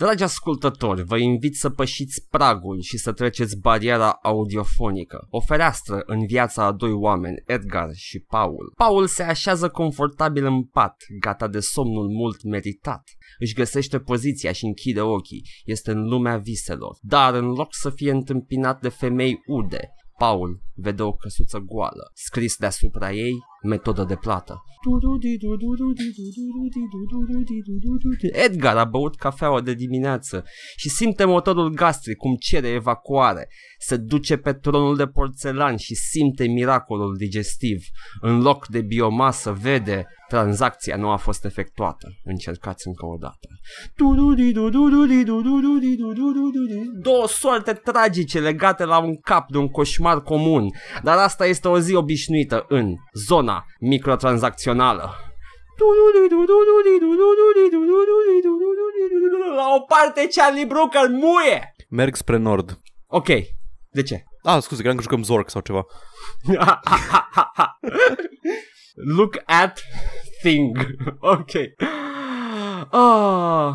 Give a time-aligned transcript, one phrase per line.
[0.00, 5.26] Dragi ascultători, vă invit să pășiți pragul și să treceți bariera audiofonică.
[5.30, 8.72] O fereastră în viața a doi oameni, Edgar și Paul.
[8.76, 13.02] Paul se așează confortabil în pat, gata de somnul mult meritat.
[13.38, 15.46] Își găsește poziția și închide ochii.
[15.64, 16.96] Este în lumea viselor.
[17.00, 22.56] Dar în loc să fie întâmpinat de femei ude, Paul vede o căsuță goală, scris
[22.56, 24.62] deasupra ei metodă de plată.
[28.32, 30.44] Edgar a băut cafeaua de dimineață
[30.76, 33.48] și simte motorul gastric cum cere evacuare.
[33.78, 37.84] Se duce pe tronul de porțelan și simte miracolul digestiv.
[38.20, 42.06] În loc de biomasă vede tranzacția nu a fost efectuată.
[42.24, 43.48] Încercați încă o dată.
[47.02, 50.68] Două soarte tragice legate la un cap de un coșmar comun,
[51.02, 55.14] dar asta este o zi obișnuită în zona microtransacțională.
[59.56, 61.74] La o parte Charlie Brooker muie!
[61.88, 62.80] Merg spre nord.
[63.06, 63.26] Ok,
[63.90, 64.24] de ce?
[64.42, 65.86] Ah, scuze, credeam că jucăm Zork sau ceva.
[69.16, 69.82] Look at
[70.42, 70.76] thing.
[71.18, 71.50] Ok.
[72.90, 73.72] Oh.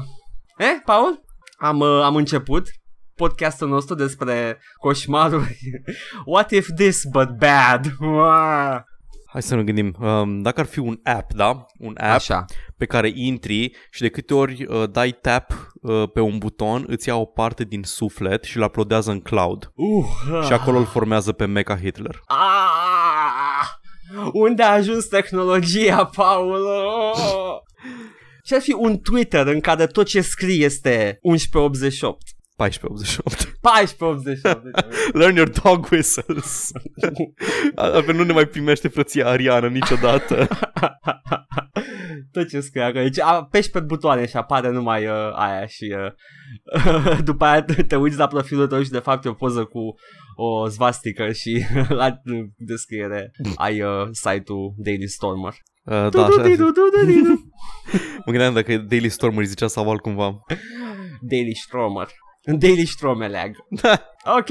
[0.57, 1.23] Eh, Paul?
[1.57, 2.67] Am, uh, am început
[3.15, 5.59] podcastul nostru despre coșmaruri.
[6.33, 7.95] What if this but bad?
[9.35, 9.95] Hai să ne gândim.
[9.99, 11.65] Um, dacă ar fi un app, da?
[11.77, 12.45] Un app Așa.
[12.77, 17.07] pe care intri și de câte ori uh, dai tap uh, pe un buton, îți
[17.07, 19.71] ia o parte din suflet și îl uploadează în cloud.
[19.75, 20.43] Uh.
[20.45, 22.21] Și acolo îl formează pe Mecha Hitler.
[22.25, 23.67] Ah!
[24.33, 26.65] Unde a ajuns tehnologia, Paul?
[26.65, 27.57] Oh!
[28.45, 32.21] Și ar fi un Twitter în care tot ce scrie este 1188.
[32.57, 33.51] 1488.
[33.61, 35.13] 1488.
[35.19, 36.71] Learn your dog whistles.
[37.75, 40.47] Altfel nu ne mai primește frăția Ariana niciodată.
[42.31, 43.03] tot ce scrie acolo.
[43.03, 47.95] Deci apeși pe butoane și apare numai uh, aia și uh, după aia te, te
[47.95, 49.79] uiți la profilul tău și de fapt e o poză cu
[50.35, 51.65] o svastică și
[52.01, 52.21] la
[52.57, 55.53] descriere ai uh, site-ul Daily Stormer.
[55.83, 56.41] Uh, da, așa.
[58.25, 60.39] Mă gândeam dacă Daily Stormer îi zicea sau altcumva.
[61.21, 61.53] Daily
[62.45, 62.59] Stromer.
[62.59, 63.55] Daily Stromelag.
[64.39, 64.49] ok.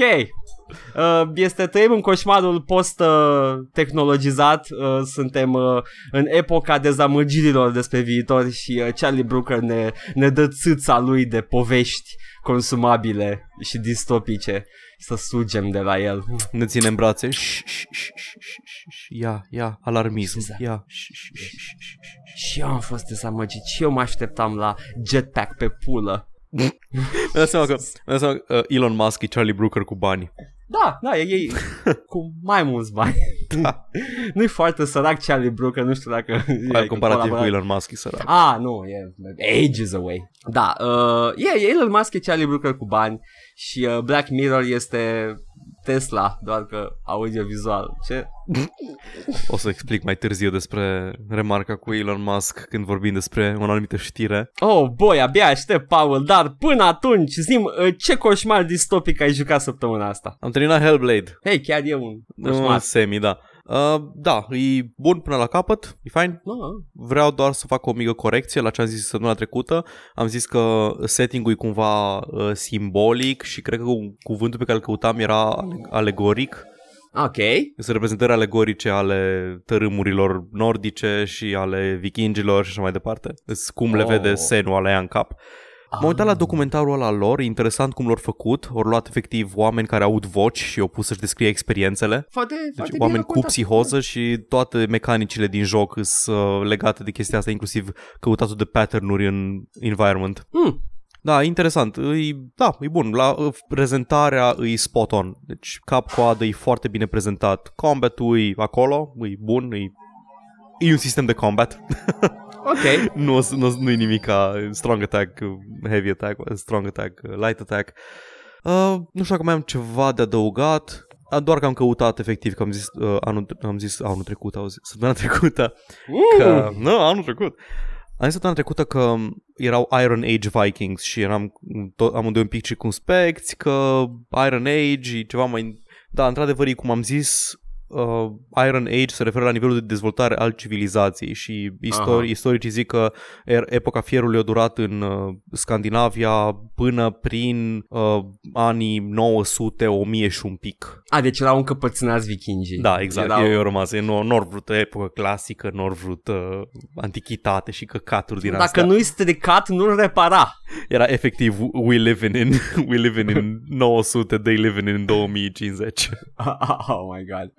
[0.95, 4.67] Uh, este trăim în coșmarul post-tehnologizat.
[4.69, 10.47] Uh, suntem uh, în epoca dezamăgirilor despre viitor și uh, Charlie Brooker ne, ne dă
[10.47, 14.65] țâța lui de povești consumabile și distopice
[14.97, 16.23] să sugem de la el.
[16.51, 17.29] Ne ține în brațe.
[17.29, 18.09] Ș, ș, ș, ș,
[18.63, 20.37] ș, ș, Ia, ia, alarmism.
[20.37, 20.59] Exact.
[20.59, 20.83] Ia.
[20.87, 21.45] ș, ș, ș, ș,
[21.77, 21.95] ș, ș.
[22.35, 24.75] Și eu am fost dezamăgit și eu mă așteptam la
[25.05, 26.29] jetpack pe pulă.
[26.55, 29.95] Mi-am dat seama că, mi-am dat seama că uh, Elon Musk e Charlie Brooker cu
[29.95, 30.31] bani.
[30.67, 31.47] Da, da, e, e
[32.11, 33.15] cu mai mulți bani.
[33.61, 33.89] Da.
[34.33, 36.45] Nu-i foarte sărac Charlie Brooker, nu știu dacă...
[36.73, 38.21] Ai comparativ cu colaborat- Elon Musk, e sărac.
[38.25, 38.81] Ah, nu,
[39.37, 40.31] e ages away.
[40.51, 43.19] Da, uh, e, e Elon Musk e Charlie Brooker cu bani
[43.55, 45.33] și uh, Black Mirror este
[45.85, 47.89] Tesla, doar că audiovizual.
[48.07, 48.27] Ce?
[49.47, 53.95] O să explic mai târziu despre remarca cu Elon Musk când vorbim despre o anumită
[53.95, 54.51] știre.
[54.59, 59.61] Oh, boy, abia aștept, Paul, dar până atunci, zim, uh, ce coșmar distopic ai jucat
[59.61, 60.37] săptămâna asta?
[60.39, 61.37] Am terminat Hellblade.
[61.43, 62.79] Hei, chiar e un Uh, coșmar.
[62.79, 63.39] semi, da.
[63.67, 66.41] Uh, da, e bun până la capăt, e fain.
[66.43, 66.53] No,
[66.91, 69.85] Vreau doar să fac o mică corecție la ce am zis săptămâna trecută.
[70.13, 73.85] Am zis că setting-ul e cumva uh, simbolic și cred că
[74.23, 76.63] cuvântul pe care îl căutam era ale- alegoric.
[77.13, 77.35] ok.
[77.77, 83.33] Sunt reprezentări alegorice ale tărâmurilor nordice și ale vikingilor și așa mai departe.
[83.45, 84.09] Deci cum le Oh.
[84.09, 85.33] vede Senu alea în cap.
[85.99, 88.69] M-am uitat la documentarul ăla lor, e interesant cum l-au făcut.
[88.73, 92.27] Au luat efectiv oameni care aud voci și au pus să-și descrie experiențele.
[92.29, 93.51] Foarte, Deci foarte oameni bine cu racontat.
[93.51, 97.89] psihoză și toate mecanicile din joc sunt uh, legate de chestia asta, inclusiv
[98.19, 100.47] căutatul de pattern-uri în environment.
[100.51, 100.81] Hmm.
[101.21, 101.97] Da, interesant.
[101.97, 103.11] E, da, e bun.
[103.11, 105.33] La uh, prezentarea e spot on.
[105.41, 107.71] Deci cap-coadă e foarte bine prezentat.
[107.75, 109.91] Combat-ul e acolo, e bun, e,
[110.79, 111.79] e un sistem de combat.
[112.67, 113.13] Ok.
[113.13, 117.35] nu, nu, nu e nimic ca strong attack, uh, heavy attack, uh, strong attack, uh,
[117.35, 117.93] light attack.
[118.63, 121.07] Uh, nu știu dacă mai am ceva de adăugat.
[121.31, 124.55] Uh, Doar că am căutat efectiv, că am zis, uh, anul, am zis anul trecut,
[124.55, 125.73] auzi, săptămâna trecută,
[126.37, 127.55] că, nu, anul trecut.
[128.17, 129.15] Am zis săptămâna trecută că
[129.55, 131.51] erau Iron Age Vikings și eram
[131.95, 134.03] tot, amândoi un pic circunspecți că
[134.45, 135.83] Iron Age e ceva mai...
[136.09, 137.53] Da, într-adevăr, e cum am zis,
[137.87, 138.31] uh,
[138.67, 142.23] Iron Age se referă la nivelul de dezvoltare al civilizației și istori- Aha.
[142.23, 143.11] istoricii zic că
[143.45, 146.31] er- epoca fierului a durat în uh, Scandinavia
[146.75, 148.19] până prin uh,
[148.53, 151.03] anii 900, 1000 și un pic.
[151.09, 152.77] A, deci erau încăpățânați vikingii.
[152.77, 153.27] Da, exact.
[153.27, 153.37] Erau...
[153.39, 153.51] Erau...
[153.51, 153.91] Eu, eu rămas.
[153.91, 156.61] Nu, nu au vrut epocă clasică, nu au vrut uh,
[156.95, 158.85] antichitate și căcaturi din Dacă astea.
[158.85, 160.53] nu-i stricat, nu-l repara.
[160.89, 162.53] Era efectiv we living in
[162.89, 166.09] we living in 900, they living in 2050.
[166.87, 167.53] oh my god.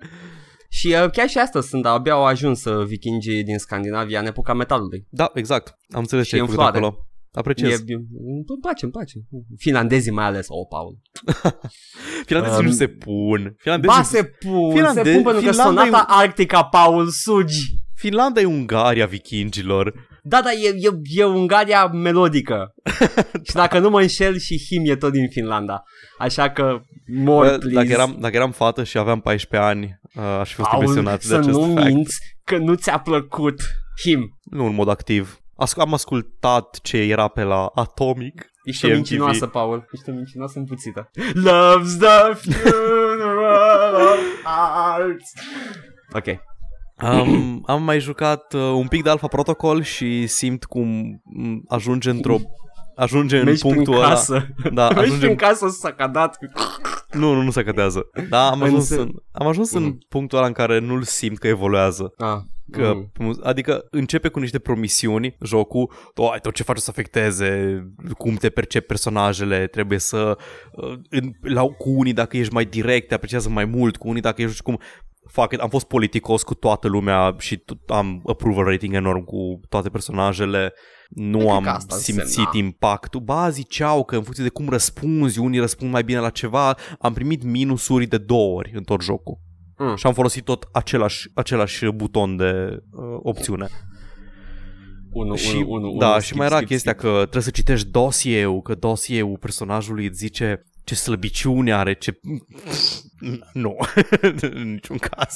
[0.69, 4.53] Și uh, chiar și asta sunt, abia au ajuns uh, vikingii din Scandinavia în epoca
[4.53, 5.07] metalului.
[5.09, 5.67] Da, exact.
[5.89, 6.77] Am înțeles Și ce ai în făcut floare.
[6.77, 7.01] acolo.
[7.31, 7.79] Apreciez.
[7.79, 9.13] E, îmi place, îmi place.
[9.57, 10.97] Finlandezii mai ales, oh, Paul.
[12.25, 13.55] Finlandezii Um, nu se pun.
[13.57, 13.97] Finlandezii...
[13.97, 17.59] Ba, se pun, Finlande- se pun pentru că Finlanda sonata e arctica, Paul, sugi.
[17.95, 20.06] Finlanda e Ungaria vikingilor.
[20.27, 20.89] Da, da, e, e,
[21.21, 22.73] e Ungaria melodică.
[23.47, 25.83] și dacă nu mă înșel, și him e tot din Finlanda.
[26.17, 26.79] Așa că,
[27.23, 27.75] more, Bă, please.
[27.75, 31.19] Dacă eram, dacă eram fată și aveam 14 ani, uh, aș fi fost Paul, impresionat
[31.19, 31.85] de să acest nu fact.
[31.87, 33.61] minți că nu ți-a plăcut
[34.01, 34.37] him.
[34.43, 35.39] Nu în mod activ.
[35.65, 38.95] Asc- am ascultat ce era pe la Atomic Ești și o MTV.
[38.95, 39.87] mincinoasă, Paul.
[39.91, 41.09] Ești o mincinoasă împuțită.
[41.19, 45.31] Love's the funeral of arts.
[46.13, 46.25] Ok.
[46.97, 52.09] Am, am mai jucat uh, un pic de Alpha Protocol și simt cum m, ajunge
[52.09, 52.37] într-o
[52.95, 54.07] ajunge în Mergi punctul prin ăla.
[54.07, 54.47] casă.
[54.73, 56.37] Da, Mergi ajunge prin casă sacadat.
[57.11, 58.05] Nu, nu, nu se cădează.
[58.29, 59.97] Da, am ajuns, Însă- în, am ajuns în Mhm.
[60.09, 62.13] punctul ăla în care nu-l simt că evoluează.
[62.17, 62.37] Ah.
[62.71, 63.39] Că, mm.
[63.43, 67.81] Adică începe cu niște promisiuni jocul, tot, tot ce faci o să afecteze
[68.17, 70.37] cum te percep personajele, trebuie să
[70.71, 74.21] uh, în, la, cu unii dacă ești mai direct te apreciază mai mult, cu unii
[74.21, 74.79] dacă ești cum
[75.27, 75.59] fac it.
[75.59, 80.73] Am fost politicos cu toată lumea și t- am approval rating enorm cu toate personajele.
[81.09, 82.49] Nu Cred că am asta simțit însemna.
[82.53, 83.19] impactul.
[83.19, 87.13] Ba, ziceau că în funcție de cum răspunzi, unii răspund mai bine la ceva, am
[87.13, 89.37] primit minusuri de două ori în tot jocul.
[89.77, 89.95] Mm.
[89.95, 93.67] Și am folosit tot același, același buton de uh, opțiune.
[95.11, 97.03] Unu, și, unu, unu, da, unu, și skip, mai era skip, chestia skip.
[97.03, 102.19] că trebuie să citești dosieul, că dosieul personajului îți zice ce slăbiciune are, ce...
[103.53, 103.75] Nu,
[104.41, 105.35] în niciun caz.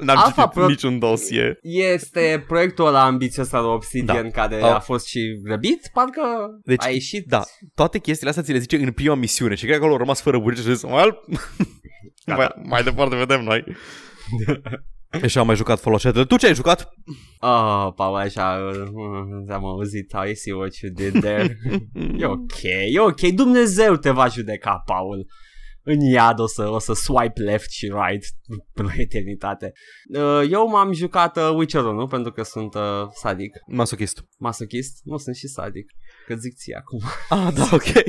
[0.00, 1.58] N-am Alpha citit Pro- niciun dosie.
[1.62, 4.42] Este proiectul ăla ambițios al Obsidian Da.
[4.46, 6.20] care Au- a fost și răbit, parcă
[6.64, 7.26] Deci, a ieșit.
[7.26, 7.42] Da,
[7.74, 10.20] toate chestiile astea ți le zice în prima misiune și cred că acolo au rămas
[10.22, 11.20] fără buget și zis, well,
[12.36, 13.64] mai, mai departe vedem noi.
[15.26, 16.24] și am mai jucat Fallout Shelter.
[16.24, 16.88] Tu ce ai jucat?
[17.40, 21.58] Oh, Paul, așa, uh, am auzit, I see what you did there.
[22.18, 22.62] e ok,
[22.92, 25.26] e ok, Dumnezeu te va judeca, Paul.
[25.84, 28.24] În iad o să, o să swipe left și right
[28.74, 29.72] până la eternitate.
[30.14, 32.06] Uh, Eu m-am jucat uh, Witcher-ul, nu?
[32.06, 32.82] Pentru că sunt uh,
[33.20, 34.24] sadic, Masochist.
[34.38, 35.00] masochist.
[35.04, 35.86] Nu, sunt și sadic.
[36.26, 37.00] Că zic ție acum.
[37.28, 38.02] Ah, da, ok.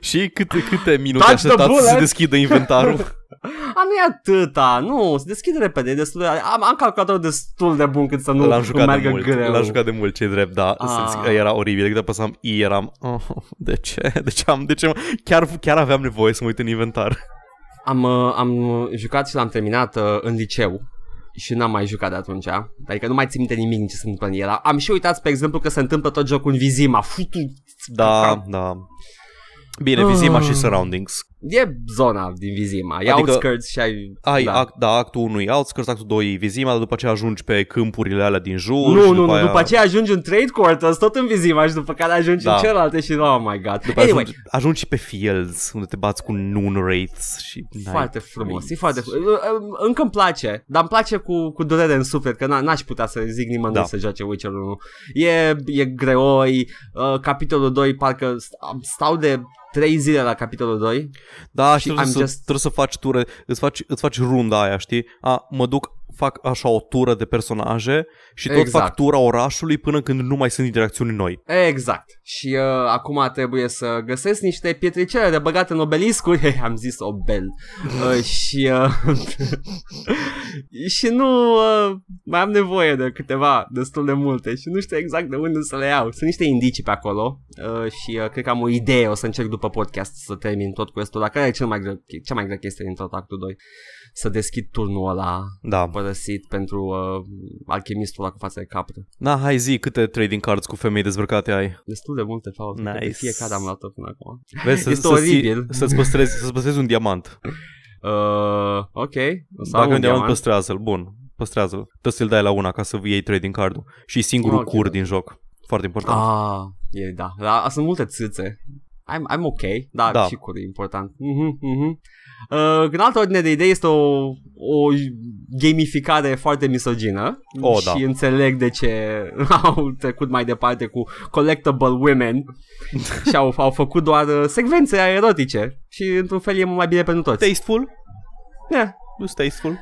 [0.00, 1.98] și câte, câte minute Touch the așteptați să se bullet.
[1.98, 3.25] deschidă inventarul?
[3.42, 7.76] A, nu e atâta, nu, se deschide repede, e destul de, am, am calculator destul
[7.76, 9.22] de bun cât să nu l-am îmi jucat de meargă mult.
[9.24, 9.52] greu.
[9.52, 10.70] L-am jucat de mult, ce drept, da.
[10.70, 11.18] Ah.
[11.24, 11.32] Ah.
[11.34, 11.84] Era oribil.
[11.84, 12.92] Când apăsam I, eram...
[13.00, 13.22] Oh,
[13.58, 14.12] de ce?
[14.24, 14.64] De ce am...
[14.64, 14.92] De ce?
[15.24, 17.18] Chiar, chiar aveam nevoie să mă uit în inventar.
[17.84, 18.50] Am, uh, am
[18.96, 20.80] jucat și l-am terminat uh, în liceu
[21.38, 22.46] și n-am mai jucat de atunci.
[22.86, 24.60] Adică nu mai țin minte nimic din ce se întâmplă în el.
[24.62, 27.00] Am și uitat, spre exemplu, că se întâmplă tot jocul în Vizima.
[27.00, 27.38] Futu!
[27.86, 28.72] Da, da.
[29.82, 30.06] Bine, Ah.
[30.06, 31.20] Vizima și Surroundings.
[31.40, 32.98] E zona din Vizima.
[33.02, 34.12] E Adică outskirts și ai...
[34.20, 34.52] Ai, da.
[34.52, 34.58] da.
[34.58, 37.62] Act, da, actul 1 e Outskirts, actul 2 e Vizima, dar după aceea ajungi pe
[37.62, 38.74] câmpurile alea din jur.
[38.94, 39.44] nu, și nu, după nu, aia...
[39.44, 42.54] după aceea ajungi în trade quarters, tot în Vizima și după care ajungi Da.
[42.54, 43.80] în celelalte și oh my god.
[43.86, 47.64] După anyway, ajungi, ajungi și pe Fields, unde te bați cu Noon Wraiths și...
[47.90, 49.38] Foarte Night frumos, e Wraiths foarte și- frumos.
[49.86, 53.06] Încă îmi place, dar îmi place cu, cu durere în suflet, că n- n-aș putea
[53.06, 53.84] să zic nimănui Da.
[53.84, 54.76] să joace Witcher 1.
[55.14, 59.40] E, e greoi, uh, capitolul 2 parcă st- stau de
[59.78, 61.10] 3 zile la capitolul 2.
[61.50, 64.18] Da, și Și trebuie I'm să, just- trebuie să faci ture, îți faci, îți faci
[64.18, 65.06] runda aia, știi?
[65.20, 68.84] A, mă duc, fac așa o tură de personaje și tot Exact.
[68.84, 71.40] fac tura orașului până când nu mai sunt interacțiuni noi.
[71.68, 72.18] Exact.
[72.22, 76.38] Și uh, acum trebuie să găsesc niște pietricele de băgate în obeliscuri.
[76.38, 77.44] Hei, am zis obel.
[77.84, 78.90] Uh, și uh,
[80.96, 85.30] și nu uh, mai am nevoie de câteva, destul de multe și nu știu exact
[85.30, 86.10] de unde să le iau.
[86.10, 89.26] Sunt niște indicii pe acolo uh, și uh, cred că am o idee, o să
[89.26, 92.44] încerc după podcast să termin tot cu ăsta, care e cel mai greu, cea mai
[92.44, 93.56] grea chestie din tot actul 2.
[94.12, 95.86] Să deschid turnul ăla Da.
[96.06, 97.24] Părăsit pentru uh,
[97.66, 99.06] alchimistul ăla cu fața de capră.
[99.18, 101.76] Na, hai zi, câte trading cards cu femei dezbrăcate ai?
[101.84, 102.74] Destul de multe, Paul.
[102.74, 103.16] Cred că Pe Nice.
[103.16, 104.40] fiecare am luat-o până acum.
[104.64, 105.66] Vezi, să, Este să oribil.
[105.70, 107.26] Să-ți păstrezi, să-ți păstrezi un diamant.
[108.02, 109.14] Uh, ok.
[109.56, 110.26] O să Dacă am un un diamant, diamant.
[110.26, 110.78] păstrează-l.
[110.78, 111.84] Bun, păstrează-l.
[111.90, 113.84] Trebuie să-l dai la una ca să iei trading cardul.
[114.06, 114.90] Și e singurul Ok, cur da.
[114.90, 115.40] din joc.
[115.66, 116.18] Foarte important.
[116.18, 117.28] Ah, e, da.
[117.38, 117.66] da.
[117.70, 118.56] Sunt multe țâțe.
[119.12, 119.60] I'm, I'm ok,
[119.92, 120.26] dar Da.
[120.26, 121.12] și cur e important.
[121.16, 122.00] Mhm, mhm.
[122.50, 124.24] Uh, în altă ordine de idei este o,
[124.56, 124.88] o
[125.60, 127.92] gamificare foarte misogină Oh, și da.
[128.06, 129.20] înțeleg de ce
[129.62, 132.44] au trecut mai departe cu collectible women
[133.28, 137.22] și au, au făcut doar uh, secvențe erotice și într-un fel e mai bine pentru
[137.22, 137.46] toți.
[137.46, 137.88] Tasteful?
[138.70, 138.88] Yeah.
[139.18, 139.78] Nu tasteful?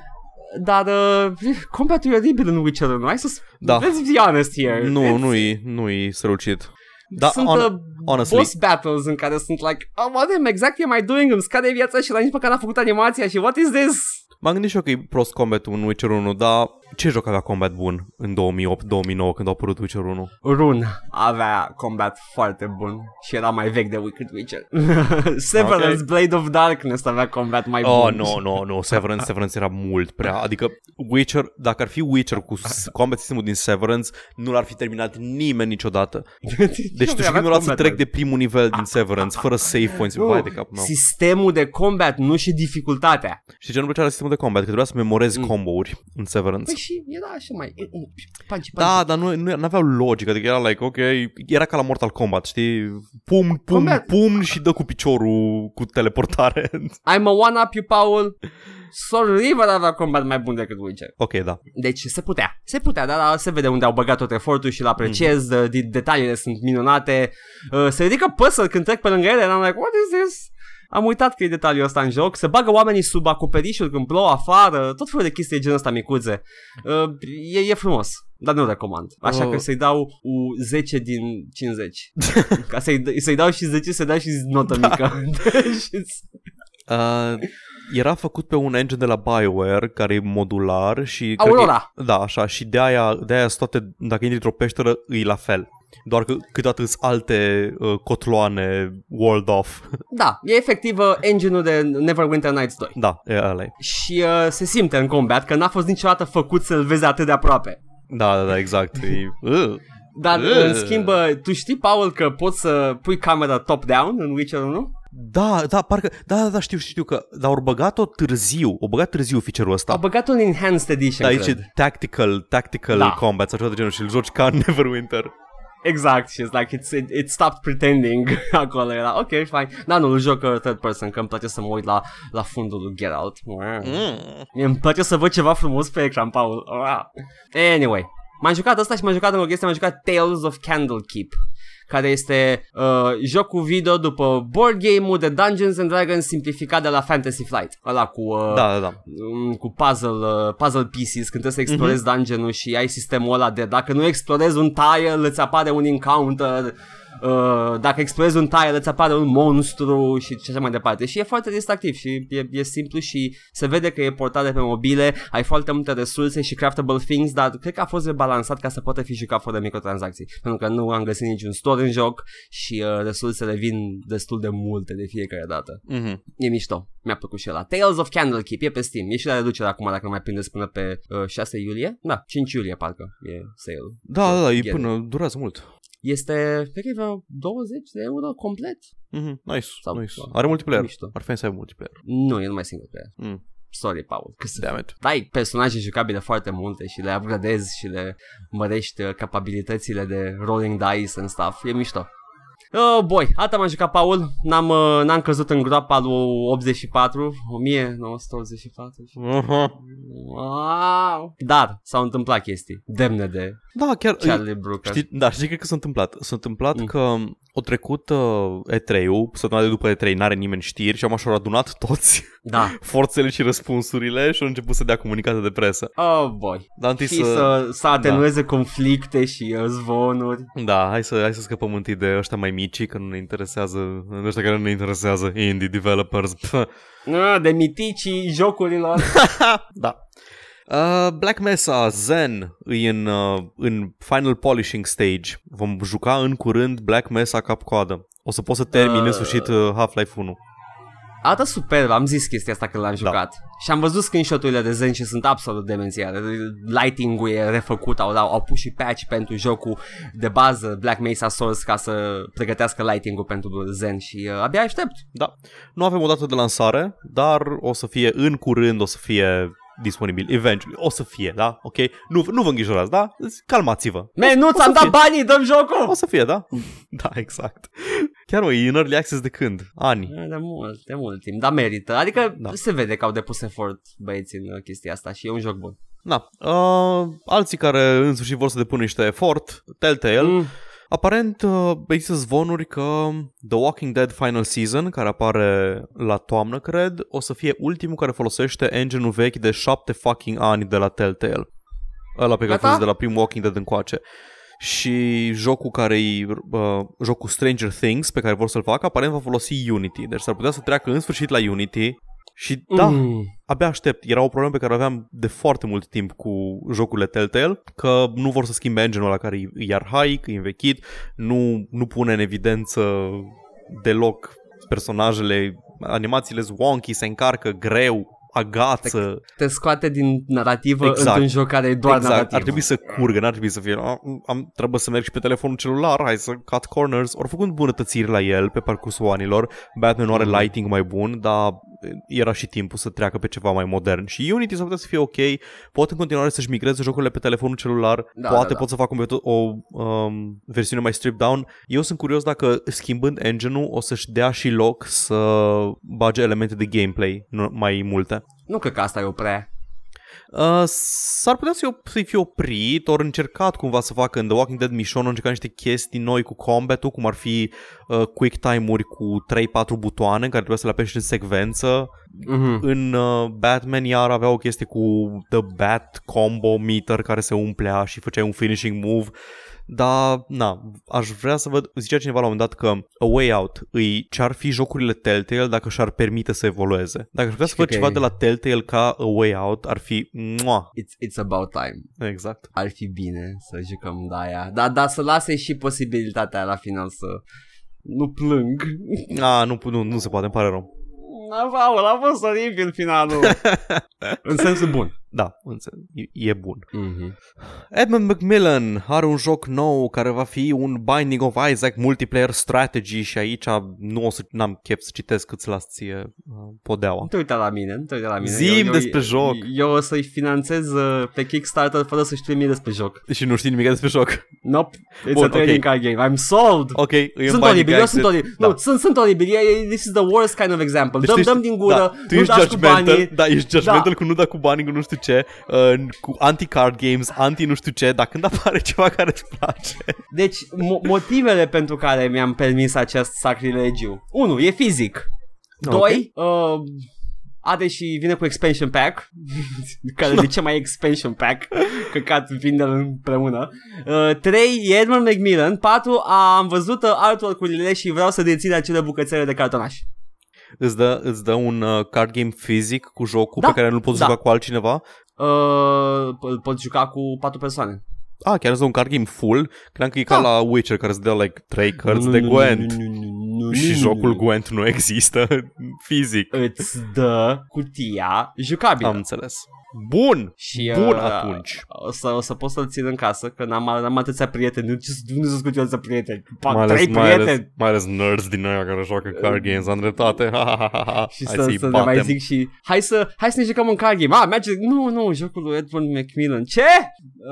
[0.63, 1.33] Dar uh,
[1.71, 3.79] combatul e oribil în Witcher 1, hai să Da.
[3.81, 4.89] let's be honest here.
[4.89, 6.71] Nu, It's- nu-i, nu-i strălucit.
[7.09, 7.73] Da, sunt on- uh,
[8.05, 8.37] honestly.
[8.37, 11.33] boss battles în care sunt like, oh, what am exact am I doing?
[11.33, 14.25] Îmi scade viața și la nici măcar n-a făcut animația și what is this?
[14.41, 17.41] M-am gândit și eu că e prost combat în Witcher 1, dar ce joc avea
[17.41, 18.37] combat bun în 2008-2009
[19.35, 20.29] când a apărut Witcher 1?
[20.43, 22.97] Run avea combat foarte bun
[23.29, 24.61] și era mai vechi de Wicked Witcher.
[25.37, 26.07] Severance Ok.
[26.07, 28.15] Blade of Darkness avea combat mai Oh, bun.
[28.17, 30.67] nu, nu, nu, Severance, Severance era mult prea, adică
[31.11, 35.17] Witcher, dacă ar fi Witcher cu s- combat sistemul din Severance, nu l-ar fi terminat
[35.17, 36.23] nimeni niciodată.
[36.99, 40.15] Deci tu știi că nu să trec de primul nivel din Severance, fără save points,
[40.17, 40.85] vai de capul meu.
[40.85, 43.43] Sistemul de combat, nu și dificultatea.
[43.59, 44.59] Știi ce nu plăcea la sistemul de combat?
[44.59, 45.47] Că trebuia să memorezi Mm.
[45.47, 46.65] combo-uri în Severance.
[46.73, 47.75] Păi și era așa mai...
[48.49, 48.89] Panci, panci.
[48.89, 50.97] Da, dar nu, nu aveau logică, adică era like, ok,
[51.47, 52.83] era ca la Mortal Kombat, știi?
[53.25, 54.05] Pum, pum, Combat.
[54.07, 56.71] pum și dă cu piciorul cu teleportare.
[57.13, 58.39] I'm a one-up you, Paul.
[59.09, 61.09] Soul River avea combat mai bun decât Witcher.
[61.17, 61.61] ok, da.
[61.75, 62.61] Deci se putea.
[62.65, 65.49] Se putea, dar da, se vede unde au băgat tot efortul și îl apreciez.
[65.49, 65.59] Mhm.
[65.61, 65.69] Mm.
[65.71, 67.31] De- detaliile sunt minunate.
[67.73, 69.43] Uh, Se ridică păsări când trec pe lângă ele.
[69.43, 70.49] And I'm like, what is this?
[70.95, 72.37] Am uitat că e detaliul ăsta în joc.
[72.37, 74.95] Se bagă oamenii sub acoperișuri când plouă afară.
[74.95, 76.43] Tot felul de chestii de genul ăsta micuțe.
[76.85, 77.11] Uh,
[77.55, 78.11] e, e frumos.
[78.37, 79.07] Dar nu recomand.
[79.21, 79.51] Așa Oh.
[79.53, 81.21] că să-i dau u 10 din
[81.53, 82.13] 50.
[82.69, 84.89] Ca să-i, să-i dau și 10, să-i dau și notă Da.
[84.89, 85.13] mică.
[85.53, 85.89] Deci,
[86.91, 87.35] Uh,
[87.93, 91.49] era făcut pe un engine de la BioWare care e modular și cred că e-
[91.51, 91.93] Aurora.
[91.97, 95.35] da, așa, și de aia, de aia sunt toate, dacă intri într-o peșteră, e la
[95.35, 95.69] fel.
[96.05, 99.81] Doar că câteodată sunt alte uh, cotloane walled off.
[100.17, 102.89] Da, e efectiv uh, engine-ul de Neverwinter Nights 2.
[102.95, 103.69] da, e ăla e.
[103.81, 107.33] Și uh, se simte în combat că n-a fost niciodată făcut să-l vezi atât de
[107.33, 107.83] aproape.
[108.09, 108.97] Da, da, da, exact.
[108.97, 109.75] E, uh.
[110.21, 110.65] Dar Uh.
[110.65, 114.91] în schimb, uh, tu știi, Paul, că poți să pui camera top-down în Witcher 1?
[115.31, 119.11] Da, da, parcă, da, da, da, știu, știu că, dar au băgat-o târziu, au băgat
[119.11, 119.93] târziu feature-ul ăsta.
[119.93, 121.59] Au băgat un Enhanced Edition, Da, aici cred.
[121.59, 123.09] e tactical, tactical Da.
[123.19, 125.31] combat sau ceva de genul și îl joci ca în Neverwinter.
[125.85, 129.69] Exact, și it's like, it's, it, it stopped pretending acolo, era, ok, fine.
[129.87, 132.01] Da, nu, îl joc uh, third person, că îmi place să mă uit la,
[132.31, 133.37] la fundul lui Geralt.
[133.45, 133.83] Mm.
[134.55, 136.67] Mie îmi place să văd ceva frumos pe ecran, Paul.
[136.85, 137.05] Ah.
[137.75, 138.07] Anyway,
[138.41, 141.33] m-am jucat asta și m-am jucat în o chestie, m-am jucat Tales of Candlekeep
[141.87, 147.01] care este uh, jocul video după board game-ul de Dungeons and Dragons simplificat de la
[147.01, 147.79] Fantasy Flight.
[147.87, 148.93] Ăla cu, uh, Da, da, da.
[149.05, 152.15] mm, cu puzzle, uh, puzzle pieces, când trebuie să explorezi mm-hmm.
[152.15, 156.75] dungeon-ul și ai sistemul ăla de dacă nu explorezi un tile, îți apare un encounter,
[157.23, 161.05] uh, dacă explorezi un tile, îți apare un monstru și așa mai departe.
[161.05, 164.53] Și e foarte distractiv și e, e simplu și se vede că e portat de
[164.53, 168.61] pe mobile, ai foarte multe resurse și craftable things, dar cred că a fost rebalansat
[168.61, 170.27] ca să poată fi jucat fără microtransacții.
[170.43, 174.49] Pentru că nu am găsit niciun store în joc și uh, resursele vin destul de
[174.49, 175.81] multe de fiecare dată.
[175.85, 176.23] Mhm.
[176.37, 176.89] E mișto.
[177.03, 177.65] Mi-a plăcut și ăla.
[177.65, 179.07] Tales of Candlekeep e pe Steam.
[179.11, 181.99] E și la reducere acum dacă nu mai prindeți până pe uh, 6 iulie.
[182.03, 183.79] Da, 5 iulie parcă e sale.
[184.03, 185.74] Da, da, da, e Get până, durează mult.
[186.15, 186.33] Este,
[186.73, 188.79] cred că e vreo 20 de euro complet.
[189.11, 190.13] Mhm, Nice, Sau- nice.
[190.13, 190.83] sau- Are multiplayer.
[190.83, 191.11] mișto.
[191.13, 191.97] Ar fi să aibă multiplayer.
[192.05, 193.11] Nu, e numai single player.
[193.17, 193.47] Mm.
[193.71, 194.35] Sorry, Paul.
[194.37, 194.95] Că să Damn it.
[195.01, 198.17] dai personaje jucabile foarte multe și le upgradezi și le
[198.51, 201.65] mărești uh, capabilitățile de rolling dice and stuff.
[201.65, 202.07] E mișto.
[202.77, 206.13] Oh boy, atât m-am jucat Paul, n-am, uh, n-am căzut în groapa lui
[206.53, 209.05] 84, 1984.
[209.29, 209.71] Uh-huh.
[210.27, 211.35] Wow.
[211.39, 214.15] Dar s-au întâmplat chestii demne de Da, chiar...
[214.15, 214.93] Charlie Brooker.
[214.97, 216.15] Știi, da, știi cred că s-a întâmplat.
[216.21, 216.85] S-a întâmplat Mm.
[216.85, 217.15] că
[217.53, 218.19] o trecut uh,
[218.73, 222.77] E3-ul, săptămâna de după E3, n-are nimeni știri și am așa adunat toți Da.
[222.93, 225.91] forțele și răspunsurile și au început să dea comunicate de presă.
[225.95, 226.67] Oh boy.
[226.81, 227.23] Dar întâi Și să...
[227.25, 228.47] să, să atenueze da.
[228.47, 230.45] conflicte și uh, zvonuri.
[230.65, 234.07] Da, hai să, hai să scăpăm întâi de ăștia mai mici, că nu ne interesează,
[234.25, 236.35] ăștia care nu ne interesează, indie developers.
[236.41, 236.53] Pf.
[236.55, 239.03] Ah, De miticii jocurilor.
[239.73, 239.99] da.
[240.67, 245.33] Uh, Black Mesa, Zen, e în, uh, în final polishing stage.
[245.45, 248.09] Vom juca în curând Black Mesa cap-coadă.
[248.23, 249.07] O să pot să termin Uh.
[249.07, 250.35] în sfârșit uh, Half-Life 1.
[251.25, 253.15] Arată superb, am zis chestia asta când l-am jucat.
[253.15, 253.47] Da.
[253.65, 256.21] Și am văzut screenshot-urile de Zen și sunt absolut demențiale.
[256.67, 259.79] Lighting-ul e refăcut, au, au pus și patch pentru jocul
[260.15, 264.93] de bază Black Mesa Source ca să pregătească lighting-ul pentru Zen și uh, abia aștept.
[265.13, 265.35] Da.
[265.75, 269.51] Nu avem o dată de lansare, dar o să fie în curând, o să fie
[269.83, 270.77] disponibil, eventually.
[270.79, 271.59] O să fie, da?
[271.63, 271.77] Ok?
[272.09, 273.09] Nu, nu vă îngrijorați, da?
[273.47, 274.07] Calmați-vă.
[274.15, 274.91] Man, nu O ți-am să dat fie.
[274.91, 275.89] banii, dăm jocul!
[275.89, 276.47] O să fie, da?
[277.03, 277.69] Da, exact.
[278.35, 279.71] Chiar Chiar mă, e în early access de când?
[279.75, 280.07] Ani.
[280.07, 281.95] De mult, de mult timp, dar merită.
[281.95, 282.51] Adică Da.
[282.55, 285.57] se vede că au depus efort băieții în uh, chestia asta și e un joc
[285.57, 285.79] bun.
[286.03, 290.45] Na, uh, alții care în sfârșit vor să depună niște efort, Telltale, Mm.
[290.89, 293.09] Aparent uh, există zvonuri că
[293.49, 298.11] The Walking Dead Final Season, care apare la toamnă, cred, o să fie ultimul care
[298.13, 301.49] folosește engine-ul vechi de șapte fucking ani de la Telltale.
[302.19, 302.67] Ăla pe care Gata?
[302.67, 304.01] a fost de la primul Walking Dead încoace.
[304.65, 309.19] Și jocul care e uh, jocul Stranger Things pe care vor să-l facă, aparent va
[309.19, 310.07] folosi Unity.
[310.07, 311.95] Deci s-ar putea să treacă în sfârșit la Unity.
[312.37, 313.25] Și da, Mm.
[313.47, 314.05] abia aștept.
[314.07, 316.31] Era o problemă pe care o aveam de foarte mult timp cu
[316.73, 320.85] jocurile Telltale, că nu vor să schimbe engine-ul ăla care e, e arhaic, e învechit,
[321.17, 323.11] nu, nu pune în evidență
[323.83, 324.35] deloc
[324.69, 329.21] personajele, animațiile sunt wonky, se încarcă greu, agață.
[329.37, 331.07] Te scoate din narrativă Exact.
[331.09, 332.37] într-un joc care e doar exact, narrativă.
[332.37, 335.19] ar trebui să curgă, n-ar trebui să fie "Ah, am, trebuie să merg și pe
[335.19, 337.15] telefonul celular, hai să cut corners.
[337.17, 339.49] Au făcut îmbunătățiri la el pe parcursul anilor.
[339.81, 340.39] Batman nu are Mhm.
[340.39, 341.53] lighting mai bun, dar
[342.09, 344.07] era și timpul să treacă pe ceva mai modern.
[344.07, 345.17] Și Unity s-ar putea să fie ok,
[345.73, 348.59] pot în continuare să-și migreze jocurile pe telefonul celular, Da, poate da, da.
[348.59, 351.47] pot să facă o, meto- o um, versiune mai stripped down.
[351.67, 355.15] Eu sunt curios dacă schimbând engine-ul o să-și dea și loc să
[355.81, 358.23] bage elemente de gameplay nu- mai multe.
[358.47, 359.49] Nu cred că asta e o prea.
[360.39, 364.37] Uh, s-ar putea să-i, op- să-i fie oprit, ori încercat cumva să facă în The
[364.37, 367.53] Walking Dead Mission, au încercat niște chestii noi cu combat-ul, cum ar fi
[367.89, 369.25] uh, quick time-uri cu
[369.75, 371.89] 3-4 butoane care trebuie să le apeși în secvență.
[372.31, 372.59] Mm-hmm.
[372.61, 377.85] În uh, Batman iar avea o chestie cu The Bat Combo Meter care se umplea
[377.85, 379.09] și făceai un finishing move.
[379.67, 382.67] Dar, na, aș vrea să văd, zicea cineva la un moment dat că
[382.99, 387.09] A Way Out îi ce-ar fi jocurile Telltale dacă și-ar permite să evolueze.
[387.13, 389.35] Dacă aș vrea să Știi văd că ceva e- de la Telltale ca A Way
[389.35, 390.09] Out, ar fi
[390.45, 392.09] mua, It's, it's about time.
[392.11, 392.49] Exact.
[392.53, 394.51] Ar fi bine să jucăm de aia.
[394.55, 397.07] Dar da, să lase și posibilitatea la final să
[397.83, 398.63] nu plâng.
[399.21, 400.83] A, nu, nu, nu se poate, îmi pare rău.
[401.53, 403.25] Aul, a fost oribil finalul.
[404.31, 405.04] în sensul bun.
[405.17, 405.81] Da, înțeleg.
[405.95, 406.59] E, e bun.
[406.67, 407.17] Mm-hmm.
[407.71, 413.03] Edmund Macmillan are un joc nou care va fi un Binding of Isaac multiplayer strategy
[413.03, 413.45] și aici
[413.79, 417.01] nu o să n-am chef să citesc cât să las ție uh, podeaua.
[417.01, 418.31] Nu te uita la mine, nu te uita la mine.
[418.31, 419.35] Zi-mi despre joc.
[419.55, 423.03] Eu o să-i finanțez uh, pe Kickstarter fără să știe mie despre joc.
[423.13, 424.27] Și nu știi nimic despre joc.
[424.43, 424.77] Nope,
[425.09, 425.63] it's Bun, a trading ok.
[425.65, 426.09] card game.
[426.11, 426.71] I'm sold!
[426.73, 427.89] Ok, e un Sunt Binding oribil, eu Isaac.
[427.89, 428.35] sunt oribil.
[428.39, 428.47] Da.
[428.47, 429.27] Nu, sunt, sunt oribil.
[429.35, 431.01] E, e, this is the worst kind of example.
[431.01, 433.07] Deci dăm, tu ești- dăm din gură, da, tu nu ești dați cu judgmental, banii.
[433.15, 433.95] da, ești judgmental Da.
[433.95, 437.55] cu nu da cu banii, cu nu știu ce, uh, cu anti-card games, anti nu
[437.55, 439.77] știu ce, dar când apare ceva care îți place.
[440.15, 444.07] Deci, mo- motivele pentru care mi-am permis acest sacrilegiu.
[444.11, 444.39] 1.
[444.39, 445.05] E fizic.
[445.67, 445.79] Ok.
[445.79, 446.11] 2.
[446.15, 446.61] Uh,
[447.45, 449.09] are și vine cu expansion pack
[449.97, 451.49] Care de ce mai e expansion pack
[451.93, 453.49] Căcat vinde împreună
[453.87, 458.81] uh, 3 e Edmund Macmillan 4 am văzut uh, artwork-urile și vreau să dețin acele
[458.81, 459.75] bucățele de cartonaș
[460.59, 463.81] Îți dă, îți dă un uh, card game fizic cu jocul Da, pe care nu-l
[463.81, 464.05] poți da.
[464.05, 464.83] juca cu altcineva?
[465.17, 467.85] uh, îl pot juca cu 4 persoane
[468.25, 469.51] Ah, chiar îți dă un card game full?
[469.73, 470.29] Credeam că e ca Da.
[470.31, 472.73] la Witcher care îți dă like 3 cărți Nu, de nu, Gwent.
[472.73, 474.15] nu, nu, nu, nu, Și nu, jocul nu.
[474.17, 475.27] Gwent nu există
[475.89, 476.35] fizic.
[476.35, 479.35] Îți dă cutia jucabilă Am înțeles.
[479.89, 480.33] Bun!
[480.37, 481.61] Și, Bun uh, atunci.
[481.87, 484.69] O să, o să pot să-l țin în casă, că n-am, n-am atâția prieteni.
[484.69, 486.23] Nu, ce, nu să scut eu să prieteni.
[486.41, 487.53] Pa, Mai ales, trei mai, ales, prieteni.
[487.57, 490.31] mai ales nerds din aia care joacă card games, am dreptate.
[490.33, 491.07] Ha, ha, ha, ha, ha.
[491.11, 492.03] Și Hai să, să-i să ne mai batem.
[492.03, 494.15] zic și hai să, hai să ne jucăm un card game.
[494.15, 494.51] Ah, merge.
[494.61, 496.45] Nu, nu, jocul lui Edmund Macmillan.
[496.45, 496.63] Ce?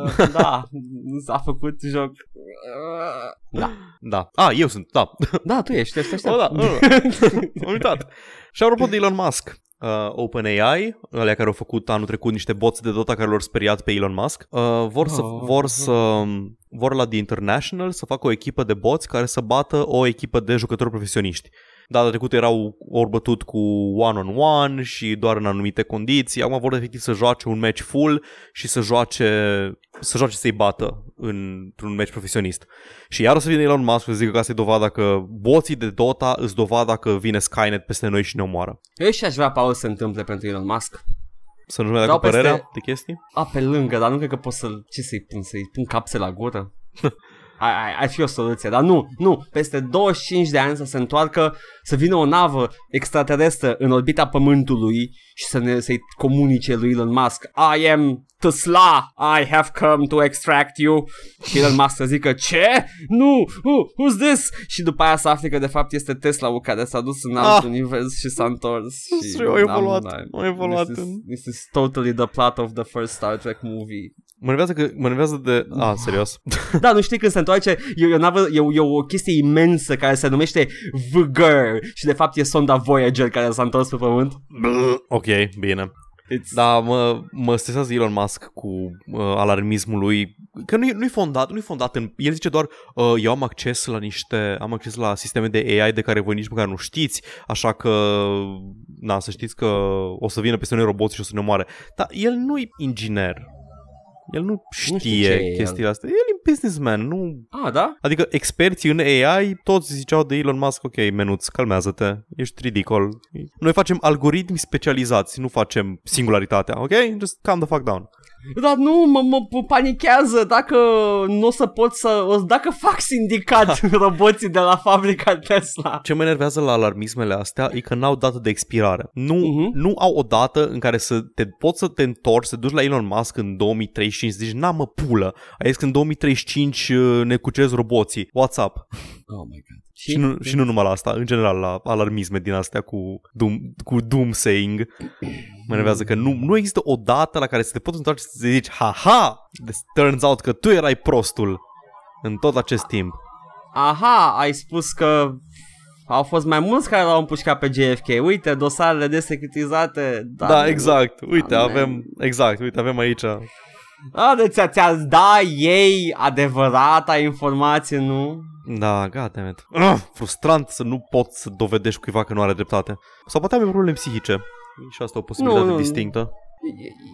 [0.05, 0.63] Uh, da,
[1.27, 2.13] s-a făcut joc.
[2.63, 3.73] Uh, da.
[4.01, 4.29] Da.
[4.35, 5.11] Ah, eu sunt, da.
[5.45, 6.29] Da, tu ești, ești, ești.
[6.29, 6.79] Oh, da, oh,
[7.67, 8.07] Am uitat.
[8.53, 12.83] Și apropo de Elon Musk, uh, OpenAI, alea care au făcut anul trecut niște boți
[12.83, 15.43] de Dota care l-au speriat pe Elon Musk, uh, vor, să, Oh.
[15.45, 16.23] vor să
[16.69, 20.41] vor la The International să facă o echipă de boți care să bată o echipă
[20.41, 21.49] de jucători profesioniști.
[21.93, 23.59] Data trecută erau ori bătut cu
[23.97, 26.43] one-on-one și doar în anumite condiții.
[26.43, 29.27] Acum vor efectiv să joace un match full și să joace,
[30.01, 32.67] să joace să-i bată într-un match profesionist.
[33.09, 35.77] Și iar o să vină Elon Musk să zică că asta e dovada că boții
[35.77, 38.81] de Dota îți dovada că vine Skynet peste noi și ne omoară.
[38.95, 41.05] Eu și aș vrea, Paul, să se întâmple pentru Elon Musk.
[41.67, 43.15] Să nu mai dea Dau cu părerea peste- de chestii?
[43.35, 44.85] A, pe lângă, dar nu cred că pot să-l...
[44.89, 45.43] Ce să-i pun?
[45.43, 46.73] Să-i pun capse la gură?
[47.63, 50.97] Ai, ai, ar fi o soluție, dar nu, nu, peste 25 de ani să se
[50.99, 56.91] întoarcă, să vină o navă extraterestră în orbita Pământului și să ne, să-i comunice lui
[56.91, 57.45] Elon Musk
[57.81, 59.07] I am Tesla,
[59.41, 61.09] I have come to extract you
[61.45, 62.67] și Elon Musk să zică ce?
[63.09, 64.49] Nu, who, who's this?
[64.67, 67.59] Și după aia să afli că de fapt este Tesla-ul care s-a dus în alt
[67.63, 67.69] Ah.
[67.69, 68.95] univers și s-a întors
[69.35, 72.73] și Au evoluat, n-am- au evoluat This is, în- this is totally the plot of
[72.73, 74.13] the first Star Trek movie
[74.45, 75.67] Mă nervează că mă nervează de...
[75.71, 76.41] A, serios.
[76.81, 79.97] Da, nu știi când se întoarce, e, e, o navă, e, e o chestie imensă
[79.97, 80.69] care se numește
[81.13, 84.33] Vigor și de fapt e sonda Voyager care s-a întors pe pământ.
[85.09, 85.25] ok,
[85.59, 85.93] bine.
[86.35, 86.51] It's...
[86.55, 91.61] Da, mă, mă stresează Elon Musk cu uh, alarmismul lui, că nu-i, nu-i fondat, nu-i
[91.61, 92.13] fondat în...
[92.17, 95.93] El zice doar, uh, eu am acces la niște, am acces la sisteme de AI
[95.93, 98.27] de care voi nici măcar nu știți, așa că,
[99.01, 99.67] na, să știți că
[100.19, 101.67] o să vină peste noi roboți și o să ne omoare.
[101.97, 103.61] Dar el nu-i inginer.
[104.33, 106.09] El nu știe, Nu știu ce e chestiile astea.
[106.09, 107.47] El e businessman, nu...
[107.51, 107.97] Ah, da?
[108.01, 113.09] Adică experții în AI toți ziceau de Elon Musk, ok, menuț, calmează-te, ești ridicol.
[113.59, 116.93] Noi facem algoritmi specializați, nu facem singularitatea, ok?
[117.19, 118.09] Just calm the fuck down.
[118.63, 120.77] Dar nu, mă, mă panichează dacă
[121.27, 122.25] nu o să pot să...
[122.29, 126.01] o- Dacă fac sindicat roboții de la fabrica Tesla.
[126.03, 129.11] Ce mă enervează la alarmismele astea e că n-au dată de expirare.
[129.13, 129.71] Nu, Mhm.
[129.75, 132.73] nu au o dată în care să te poți să te întorci, să te duci
[132.75, 137.21] la Elon Musk în 2035, zici, n mă pulă, ai zis că în 2035 uh,
[137.25, 138.25] ne cuceresc roboții.
[138.25, 138.73] What's up?
[139.39, 139.83] Oh my god.
[139.93, 143.59] Și nu, și nu numai la asta, în general la alarmisme din astea cu, doom,
[143.85, 144.87] cu doomsaying.
[145.69, 148.29] Mă enervează că nu, nu există o dată la care să te poți întoarce și
[148.29, 149.49] să zici Ha-ha!
[149.65, 151.61] This turns out că tu erai prostul
[152.23, 153.13] în tot acest timp.
[153.75, 155.31] Aha, ai spus că
[156.07, 158.07] au fost mai mulți care l-au împușcat pe JFK.
[158.23, 160.23] Uite, dosarele desecretizate.
[160.27, 161.21] Da, da exact.
[161.21, 161.77] Uite, Amen.
[161.77, 163.25] avem, exact, uite, avem aici.
[164.13, 168.41] A, de ți-a, ți-a da ei adevărata informație, nu?
[168.65, 169.67] Da, gata, met.
[170.13, 172.99] Frustrant să nu poți să dovedești cuiva că nu are dreptate.
[173.27, 174.33] Sau poate am probleme psihice.
[174.33, 174.39] E
[174.91, 175.79] Și asta e o posibilitate Nu, nu.
[175.79, 176.33] distinctă.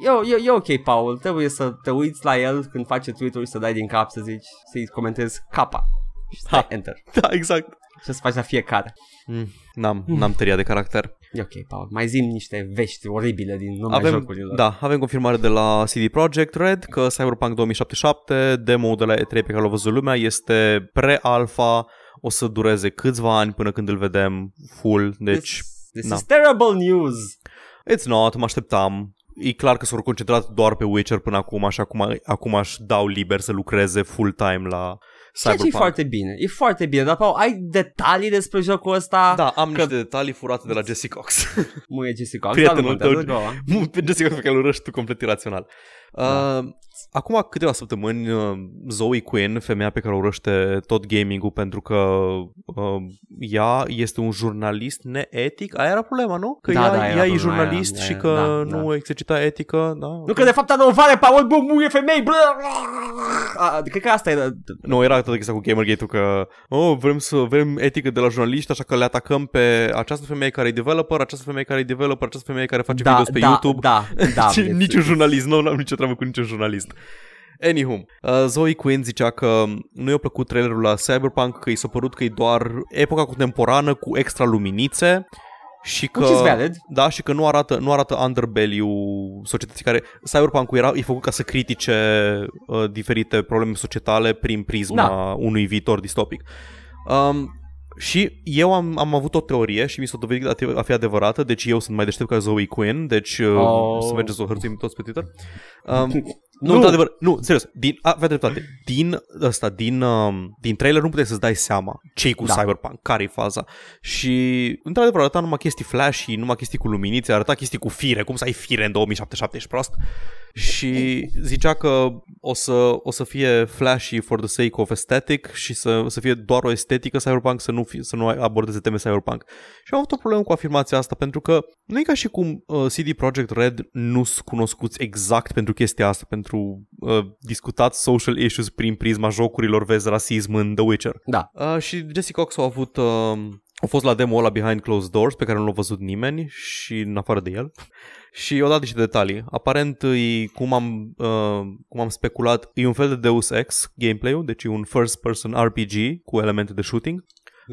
[0.05, 3.51] E, e, e ok, Paul, trebuie să te uiți la el când face tweet-uri și
[3.51, 5.85] să dai din cap să zici, să-i comentezi capa
[6.33, 6.67] și să dai Ha.
[6.75, 7.69] enter Da, exact.
[8.01, 8.95] și să faci la fiecare.
[9.27, 11.17] Mm, n-am, n-am tăria de caracter.
[11.39, 14.57] E ok, Paul, mai zim niște vești oribile din lumea Avem, jocurilor.
[14.57, 19.29] da, avem confirmare de la CD Projekt Red că Cyberpunk 2077, demo de la E3
[19.29, 21.87] pe care l-a văzut lumea, este pre-alpha,
[22.21, 26.15] o să dureze câțiva ani până când îl vedem full, deci This, this na.
[26.17, 27.15] is terrible news.
[27.95, 29.13] it's not, mă așteptam.
[29.41, 33.07] E clar că s-au concentrat doar pe Witcher până acum și acum, acum aș dau
[33.07, 34.99] liber să lucreze full-time la
[35.41, 35.73] Ceea ce e Cyberpunk.
[35.83, 39.35] foarte bine, e foarte bine, dar Paul, ai detalii despre jocul ăsta?
[39.37, 41.45] Da, am Că- niște detalii furate de la Jesse Cox.
[41.89, 43.25] Muie Jessica, Prietenul dar nu tău.
[43.25, 43.87] contează, go on.
[43.87, 45.67] pe Jesse Cox pe care îl urăști tu complet irațional.
[46.13, 46.59] Da.
[46.59, 46.65] Uh,
[47.11, 48.53] acum câteva săptămâni, uh,
[48.89, 53.03] Zoe Quinn, femeia pe care o urăște tot gaming-ul pentru că uh,
[53.39, 56.59] ea este un jurnalist neetic, aia era problema, nu?
[56.63, 58.35] Că Da, ea, da, era ea e problema, jurnalist aia, și aia, că
[58.69, 58.95] da, nu da.
[58.95, 60.07] exercita etică, da?
[60.27, 62.33] Nu că de fapt adăuvare, Paul, bă, muie femei, bă,
[63.57, 64.49] A, Cred că asta era
[64.83, 68.71] Nu, era toată chestia cu Gamergate-ul că oh, vrem să vrem etică de la jurnaliști,
[68.71, 72.27] așa că le atacăm pe această femeie care e developer, această femeie care e developer,
[72.27, 73.79] această femeie care face da, videos pe da, YouTube.
[73.81, 76.88] Da, da, Ce- este- niciun jurnalist, nu am nicio treabă cu niciun jurnalist.
[77.63, 81.89] Anywho, uh, Zoe Quinn zicea că nu i-a plăcut trailerul la Cyberpunk, că i s-a
[81.89, 85.27] părut că e doar epoca contemporană cu extra luminițe
[85.83, 86.73] și că, Which is valid.
[86.89, 90.03] da, și că nu arată, nu arată underbelly-ul societății care...
[90.33, 91.95] Cyberpunk-ul era, e făcut ca să critique
[92.67, 95.35] uh, diferite probleme societale prin prisma Da.
[95.39, 96.43] unui viitor distopic.
[97.09, 97.53] Um,
[97.99, 100.93] și eu am, am avut o teorie și mi s-a dovedit a fi- a fi
[100.93, 104.05] adevărată, deci eu sunt mai deștept ca Zoe Quinn, deci uh, Oh.
[104.07, 105.25] să mergeți să o hărțuim toți pe Twitter.
[105.85, 106.11] Um,
[106.61, 106.75] nu, Nu.
[106.75, 108.81] într-adevăr, nu, serios, din, a, avea dreptate.
[108.85, 112.55] Din ăsta, din, um, din trailer nu puteai să-ți dai seama ce cu Da.
[112.55, 113.65] Cyberpunk, care e faza.
[114.01, 114.35] Și,
[114.83, 118.45] într-adevăr, arăta numai chestii flashy, numai chestii cu luminițe, arăta chestii cu fire, cum să
[118.45, 119.91] ai fire în 2077, ești prost?
[120.55, 122.09] Și zicea că
[122.41, 126.35] o să, o să fie flashy for the sake of aesthetic și să, să fie
[126.35, 129.45] doar o estetică Cyberpunk, să nu, fi, să nu abordeze teme Cyberpunk.
[129.85, 132.65] Și am avut o problemă cu afirmația asta, pentru că nu e ca și cum
[132.67, 138.39] uh, CD Projekt Red nu sunt cunoscuți exact pentru chestia asta, pentru uh, discutat social
[138.39, 141.21] issues prin prisma jocurilor, vezi rasism în The Witcher.
[141.25, 141.51] Da.
[141.55, 142.97] Uh, și Jesse Cox a avut...
[142.97, 143.39] Uh,
[143.81, 147.01] a fost la demo ăla Behind Closed Doors pe care nu l-a văzut nimeni și
[147.01, 147.73] în afară de el.
[148.33, 149.45] Și o dat niște detalii.
[149.51, 154.45] Aparent, e, cum, am, uh, cum am speculat, e un fel de Deus Ex gameplay-ul,
[154.45, 157.25] deci e un first-person RPG cu elemente de shooting.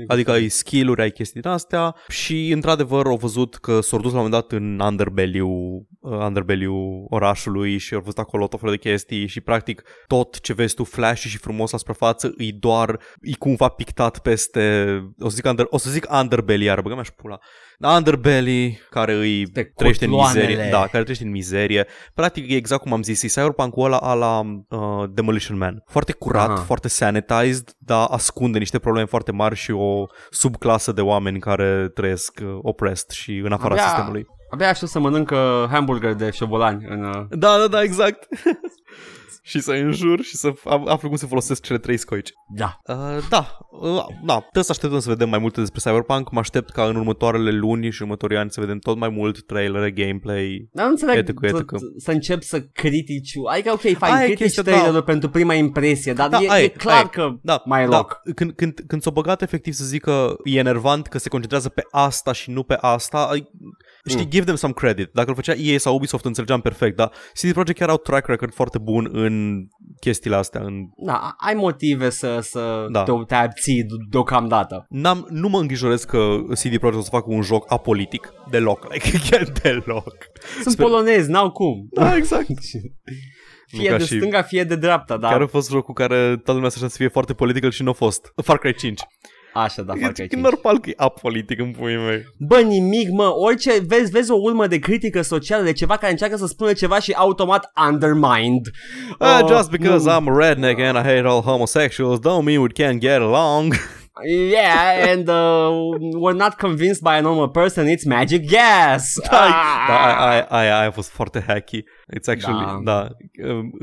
[0.07, 4.19] Adică ai skill-uri, ai chestii din astea și într-adevăr au văzut că s-au dus la
[4.19, 8.89] un moment dat în underbelly-ul, uh, underbelly-ul orașului și au văzut acolo tot felul de
[8.89, 13.35] chestii și practic tot ce vezi tu flashy și frumos la suprafață e doar, e
[13.39, 17.39] cumva pictat peste, o să zic, under, o să zic underbelly iar, băgă și pula.
[17.79, 20.45] Underbelly care îi Pe trăiește în cotloanele.
[20.47, 21.85] mizerie, da, care trăiește în mizerie.
[22.13, 25.83] Practic e exact cum am zis, e cyberpunk-ul ăla a la uh, Demolition Man.
[25.87, 26.55] Foarte curat, Aha.
[26.55, 32.39] foarte sanitized, dar ascunde niște probleme foarte mari și o subclasă de oameni care trăiesc
[32.43, 34.25] uh, oppressed și în afara Abia- sistemului.
[34.49, 35.37] Abia aștept să mănânc uh,
[35.69, 37.03] hamburger de șobolani în...
[37.03, 37.25] Uh...
[37.29, 38.27] Da, da, da, exact.
[39.47, 42.29] și să înjur și să af- aflu cum se folosesc cele trei scoici.
[42.55, 42.79] Da.
[42.87, 42.95] Uh,
[43.29, 46.31] da, uh, da, trebuie să așteptăm să vedem mai multe despre Cyberpunk.
[46.31, 49.91] Mă aștept ca în următoarele luni și următorii ani să vedem tot mai mult trailere,
[49.91, 50.69] gameplay.
[50.71, 51.77] Dar nu înțeleg Etică, să, etică.
[51.97, 53.31] să încep să critici.
[53.51, 55.01] Adică, ok, fain, Aia e critici chestia, trailerul da.
[55.03, 57.09] pentru prima impresie, dar Da, e, aia e e, clar aia e.
[57.15, 57.97] că Da, mai e da.
[57.97, 58.21] loc.
[58.35, 62.31] Când, când, când s-o băgat efectiv să zică e enervant că se concentrează pe asta
[62.31, 63.49] și nu pe asta, ai-
[64.09, 64.29] știi, Mm.
[64.29, 65.09] give them some credit.
[65.13, 68.53] Dacă îl făcea EA sau Ubisoft înțelegeam perfect, dar CD Projekt chiar au track record
[68.53, 69.65] foarte bun în
[69.99, 70.61] chestiile astea.
[70.61, 70.73] În...
[71.05, 73.03] Da, ai motive să, să Da.
[73.03, 74.85] te, te abții de- deocamdată.
[74.89, 78.33] N-am, nu mă îngrijorez că CD Projekt o să facă un joc apolitic.
[78.49, 78.93] Deloc.
[78.93, 80.15] Like, chiar deloc.
[80.61, 81.87] Sunt Sper- polonezi, n-au cum.
[81.91, 82.45] Da, exact.
[83.67, 85.29] Fie ca de și- stânga, fie de dreapta, da.
[85.29, 87.89] Care a fost jocul care toată lumea se aștepta să fie foarte political și nu
[87.89, 88.31] a fost.
[88.43, 89.01] Far Cry 5.
[89.57, 90.33] Așa, da, fac e aici.
[90.33, 92.23] normal că e apolitic în puii mei.
[92.37, 96.35] Bă, nimic, mă, orice, vezi, vezi o urmă de critică socială, de ceva care încearcă
[96.37, 98.65] să spună ceva și automat undermined.
[99.19, 100.11] Uh, Oh, just because nu.
[100.11, 103.73] I'm a redneck and I hate all homosexuals don't mean we can't get along.
[104.23, 105.69] Yeah, and uh,
[106.21, 109.13] we're not convinced by a normal person, it's magic gas.
[109.29, 109.87] Da, Ah!
[109.87, 111.83] da, aia, aia, aia, aia a fost foarte hacky.
[112.17, 112.79] It's actually, Da.
[112.83, 113.07] da, da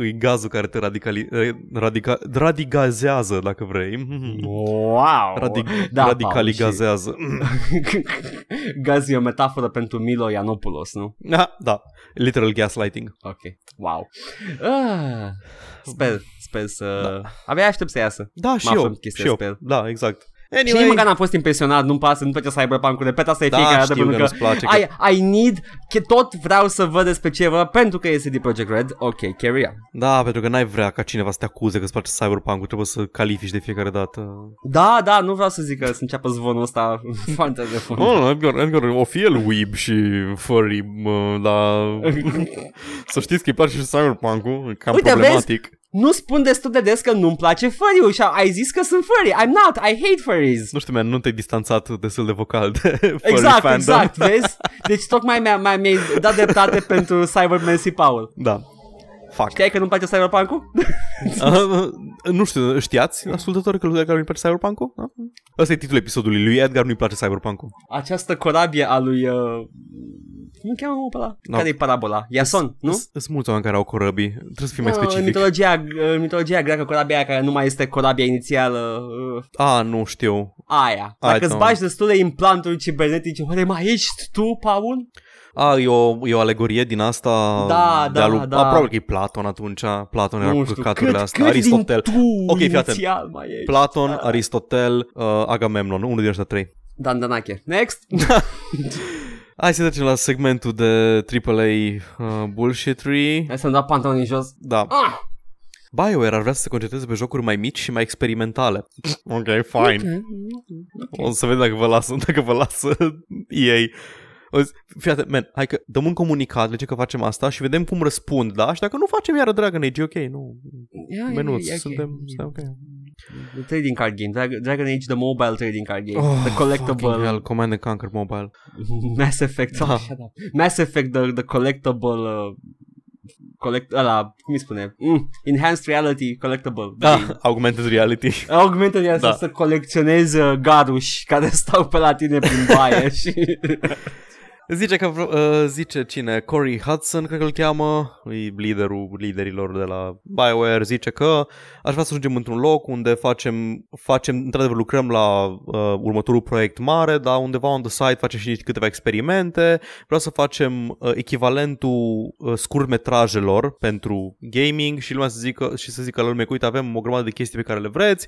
[0.05, 1.29] e gazul care te radicali,
[1.75, 3.97] radica, radigazează, dacă vrei.
[3.97, 4.45] Mhm.
[4.45, 5.35] Wow.
[5.37, 7.11] Radic, da, radicaligazează.
[7.11, 8.03] Paul, și-
[8.87, 11.17] Gaz e o metaforă pentru Milo Yiannopoulos, nu?
[11.19, 11.83] Da, da,
[12.15, 13.17] literal gaslighting.
[13.21, 13.41] Ok,
[13.77, 14.09] wow.
[14.63, 15.29] Ah,
[15.85, 17.19] sper, sper să...
[17.23, 17.29] Da.
[17.47, 18.31] Abia aștept să iasă.
[18.35, 19.35] Da, și Mă află eu, în chestia, și eu.
[19.37, 19.57] sper.
[19.61, 20.27] Da, exact.
[20.57, 23.49] Și nici Anyway, măcar n-am fost impresionat, nu-mi pasă, nu-mi place Cyberpunk-ul, repet asta e
[23.49, 24.67] Da, fiecare dată, știu pentru că că, nu-ți place,
[25.11, 28.17] I, I need, că tot vreau să văd despre ce e vorba, pentru că e
[28.17, 29.75] CD Projekt Red, ok, carry on.
[29.93, 32.87] da, pentru că n-ai vrea ca cineva să te acuze că îți place Cyberpunk-ul, trebuie
[32.87, 34.27] să califici de fiecare dată.
[34.63, 37.01] Da, da, nu vreau să zic că să înceapă zvonul ăsta
[37.37, 38.01] foarte de fund.
[38.01, 39.95] Oh, Edgar, Edgar o fi el weeb și
[40.37, 42.01] furry, mă, dar
[43.13, 45.71] să știți că îi place și Cyberpunk-ul, e cam Uite, problematic.
[45.93, 49.35] Nu spun destul de des că nu-mi place furry și ai zis că sunt furry.
[49.43, 50.73] I'm not, I hate furries.
[50.73, 53.77] Nu știu, man, nu te-ai distanțat destul de vocal de furry Exact, fandom.
[53.77, 54.57] exact, vezi?
[54.87, 58.33] Deci tocmai mi-a, mi-a, mi-ai dat dreptate pentru Cyberman și Paul.
[58.37, 58.61] Da.
[59.33, 59.51] Fuck.
[59.51, 60.71] Știai că nu-mi place Cyberpunk-ul?
[61.45, 61.89] Uh,
[62.39, 64.93] nu știu, știați, ascultători, că lui Edgar nu-i place Cyberpunk-ul?
[64.97, 65.05] Da?
[65.59, 66.45] Ăsta e titlul episodului.
[66.45, 67.69] Lui Edgar nu-i place Cyberpunk-ul.
[67.91, 69.29] Această corabie a lui...
[69.29, 69.67] Uh...
[70.63, 71.37] Cum cheamă omul pe ăla?
[71.43, 71.57] No.
[71.57, 72.27] Care e parabola?
[72.29, 72.93] Iason, nu?
[72.93, 74.31] Sunt mulți oameni care au corăbii.
[74.31, 75.27] Trebuie să fii mai Ah, În specific.
[75.35, 78.99] mitologia, în mitologia greacă, corabia aia care nu mai este corabia inițială,
[79.37, 80.55] uh, A, nu știu.
[80.67, 81.17] aia.
[81.21, 81.59] Hai, Dacă îți Tom.
[81.59, 85.09] bagi destule implanturi cibernetice, oare mai ești tu, Paul?
[85.55, 88.59] A, e o, e o alegorie din asta Da, de da, lui, da.
[88.59, 91.53] A, probabil că e Platon atunci Platon era nu cu știu, căcaturile cât, astea cât
[91.55, 92.21] Aristotel din tu
[92.53, 92.87] Ok, fii atent.
[92.87, 93.65] inițial mai ești?
[93.65, 97.63] Platon, Aristotel, uh, Agamemnon Unul din ăștia trei Dan Danache.
[97.65, 97.99] Next.
[99.63, 104.55] Hai să trecem la segmentul de AAA uh, bullshitry Hai să-mi dau pantalonii jos.
[104.59, 105.19] Da Ah!
[105.93, 108.85] BioWare ar vrea să se concentreze pe jocuri mai mici și mai experimentale
[109.25, 110.23] Ok, fine
[111.11, 112.97] O să vedem dacă vă lasă, dacă vă lasă
[113.49, 113.87] EA.
[114.55, 117.63] O zi- Fii atent, man, hai că dăm un comunicat, le că facem asta și
[117.63, 118.75] vedem cum răspund, da?
[118.75, 120.57] Și dacă nu facem iară Dragon Age, e ok, nu.
[121.09, 122.25] Yeah, Menuț, yeah, suntem, okay.
[122.27, 122.77] suntem ok.
[123.55, 124.31] The trading card game.
[124.33, 126.27] Drag- Dragon Age, the mobile trading card game.
[126.27, 127.07] Oh, the collectible.
[127.09, 128.51] fucking hell, Command and Conquer Mobile.
[129.17, 129.79] Mass Effect.
[129.79, 129.93] Da.
[129.93, 130.33] Oh, shut up.
[130.53, 132.21] Mass Effect, the, the collectible...
[132.37, 132.57] Uh,
[133.57, 134.95] collect, ăla, cum îi spune?
[134.99, 136.85] Mm, enhanced reality collectible.
[137.01, 138.29] Ah, augmented reality.
[138.49, 139.33] Augmented reality Da.
[139.33, 143.33] să colecționezi uh, garuși care stau pe la tine prin baie și...
[144.69, 149.79] Zice că vre- uh, zice cine, Corey Hudson, cred că îl cheamă, e liderul liderilor
[149.79, 151.47] de la BioWare, zice că
[151.83, 156.79] aș vrea să ajungem într-un loc unde facem, facem într-adevăr lucrăm la uh, următorul proiect
[156.79, 159.81] mare, dar undeva on the side facem și câteva experimente.
[160.05, 166.03] Vreau să facem uh, echivalentul uh, scurtmetrajelor pentru gaming și lumea să zică și să
[166.03, 168.27] zică la lume că uite avem o grămadă de chestii pe care le vreți.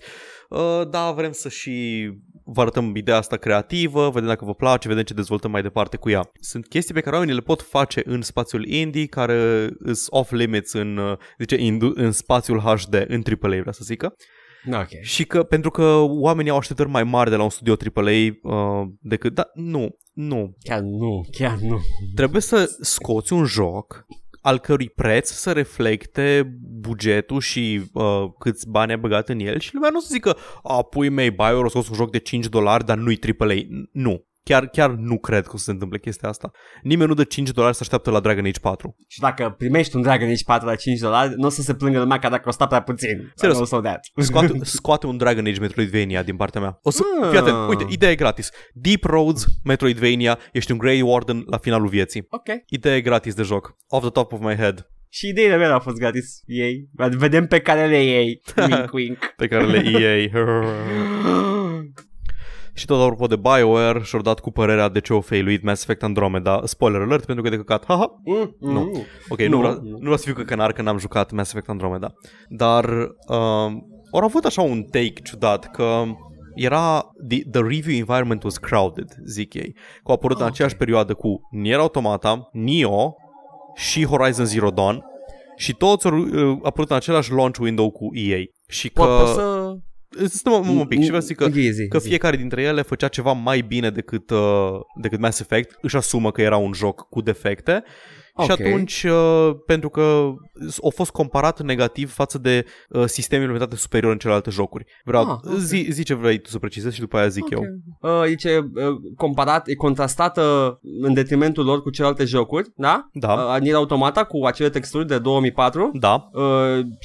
[0.48, 2.08] Uh, da, vrem să și
[2.44, 6.10] vă arătăm ideea asta creativă, vedem dacă vă place, vedem ce dezvoltăm mai departe cu
[6.10, 6.30] ea.
[6.40, 10.96] Sunt chestii pe care oamenii le pot face în spațiul indie, care sunt off-limits în,
[10.96, 14.14] uh, zice, in, în spațiul HD, în AAA, vrea să zică.
[14.72, 14.88] ok.
[15.02, 18.88] Și că pentru că oamenii au așteptări mai mari de la un studio AAA uh,
[19.00, 19.34] decât...
[19.34, 20.56] Da, nu, nu.
[20.62, 21.80] Chiar nu, chiar nu.
[22.14, 24.06] Trebuie să scoți un joc
[24.44, 29.74] al cărui preț să reflecte bugetul și uh, câți bani ai băgat în el și
[29.74, 32.46] lumea nu o să zică a, pui mei, BioWare a scos un joc de 5
[32.46, 33.54] dolari, dar nu-i AAA.
[33.54, 34.24] N- Nu.
[34.44, 36.50] Chiar, chiar nu cred că o să se întâmple chestia asta.
[36.82, 38.96] Nimeni nu dă 5 dolari să așteaptă la Dragon Age 4.
[39.08, 41.98] Și dacă primești un Dragon Age 4 la 5 dolari, nu o să se plângă
[41.98, 43.32] lumea ca dacă costa prea puțin.
[43.34, 43.58] Serios.
[43.58, 44.00] Also that.
[44.16, 46.78] Scoate, scoate un Dragon Age Metroidvania din partea mea.
[46.82, 47.28] O să, Ah.
[47.28, 48.50] fii atent, uite, idee gratis.
[48.72, 52.26] Deep Roads, Metroidvania, ești un Grey Warden la finalul vieții.
[52.30, 52.48] ok.
[52.66, 53.76] Idee gratis de joc.
[53.88, 54.88] Off the top of my head.
[55.08, 56.88] Și ideile mele au fost gratis ei.
[57.16, 58.40] Vedem pe care le ei.
[58.70, 59.18] Wink, wink.
[59.36, 60.28] pe care le EA.
[62.74, 66.02] Și tot apropo de BioWare și-au dat cu părerea de ce o failuit Mass Effect
[66.02, 66.60] Andromeda.
[66.64, 67.84] Spoiler alert pentru că de căcat.
[67.84, 68.20] Haha.
[68.24, 68.72] Mm, mm.
[68.72, 69.04] Nu.
[69.28, 72.12] Ok, nu, nu, vreau, nu vreau să fiu căcănar că n-am jucat Mass Effect Andromeda.
[72.48, 72.84] Dar
[73.28, 73.72] uh,
[74.10, 76.02] au avut așa un take ciudat că
[76.54, 79.72] era the, the review environment was crowded, zic ei.
[79.72, 80.86] Că au apărut oh, în aceeași okay.
[80.86, 83.12] perioadă cu Nier Automata, Nioh
[83.74, 85.04] și Horizon Zero Dawn
[85.56, 88.38] și toți au uh, apărut în același launch window cu EA.
[88.68, 89.02] Și că...
[89.02, 89.76] Poate să
[90.24, 91.48] Stăm un pic și vreau să zic că,
[91.88, 96.30] că fiecare dintre ele făcea ceva mai bine decât, uh, decât Mass Effect, își asumă
[96.30, 97.82] că era un joc cu defecte
[98.36, 98.56] Okay.
[98.56, 100.00] Și atunci, uh, pentru că
[100.82, 104.84] au fost comparat negativ față de uh, sisteme implementate superior în celelalte jocuri.
[105.04, 105.58] Vreau, ah, okay.
[105.58, 107.58] zi, zi ce vrei tu să precizezi și după aia zic okay.
[108.00, 108.20] eu.
[108.22, 108.64] Uh, e uh,
[109.16, 113.08] comparat, e contrastată în detrimentul lor cu celelalte jocuri, da?
[113.12, 113.32] Da.
[113.32, 115.90] Uh, Nier Automata cu acele texturi de 2004.
[115.92, 116.28] Da.
[116.32, 116.42] Uh,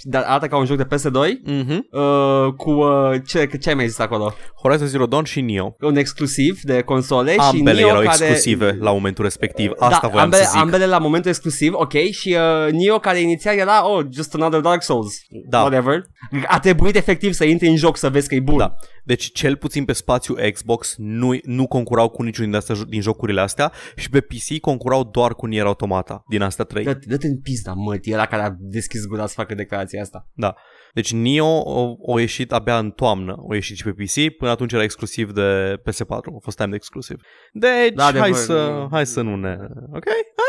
[0.04, 1.10] dar arată ca un joc de PS2.
[1.52, 1.80] Mm-hmm.
[1.92, 4.34] Uh, cu uh, ce, ce ai mai zis acolo?
[4.62, 5.72] Horizon Zero Dawn și Nioh.
[5.80, 8.26] Un exclusiv de console ambele și Nioh erau care...
[8.26, 9.72] exclusive la momentul respectiv.
[9.78, 10.62] Asta da, voiam ambele, să zic.
[10.62, 14.84] Ambele la momentul exclusiv, ok, și uh, Nioh care inițial era, oh, just another Dark
[14.84, 15.14] Souls,
[15.50, 15.60] da.
[15.60, 16.06] whatever.
[16.48, 18.58] A trebuit efectiv să intri în joc să vezi că e bun.
[18.58, 18.76] Da.
[19.04, 23.42] Deci cel puțin pe spațiu Xbox nu, nu concurau cu niciunul din, astea, din jocurile
[23.42, 26.84] astea și pe PC concurau doar cu Nier Automata din astea trei.
[26.84, 30.28] Dă-te, dă-te în pizda, mă, e ăla care a deschis gura să facă declarația asta.
[30.34, 30.56] Da.
[30.94, 34.74] Deci Nio o, o ieșit abia în toamnă, o ieșit și pe PC, până atunci
[34.74, 37.22] era exclusiv de PS4, a fost time exclusiv.
[37.54, 39.58] Deci, da, hai, să, hai să nu ne...
[39.94, 40.06] Ok?
[40.36, 40.49] Ha?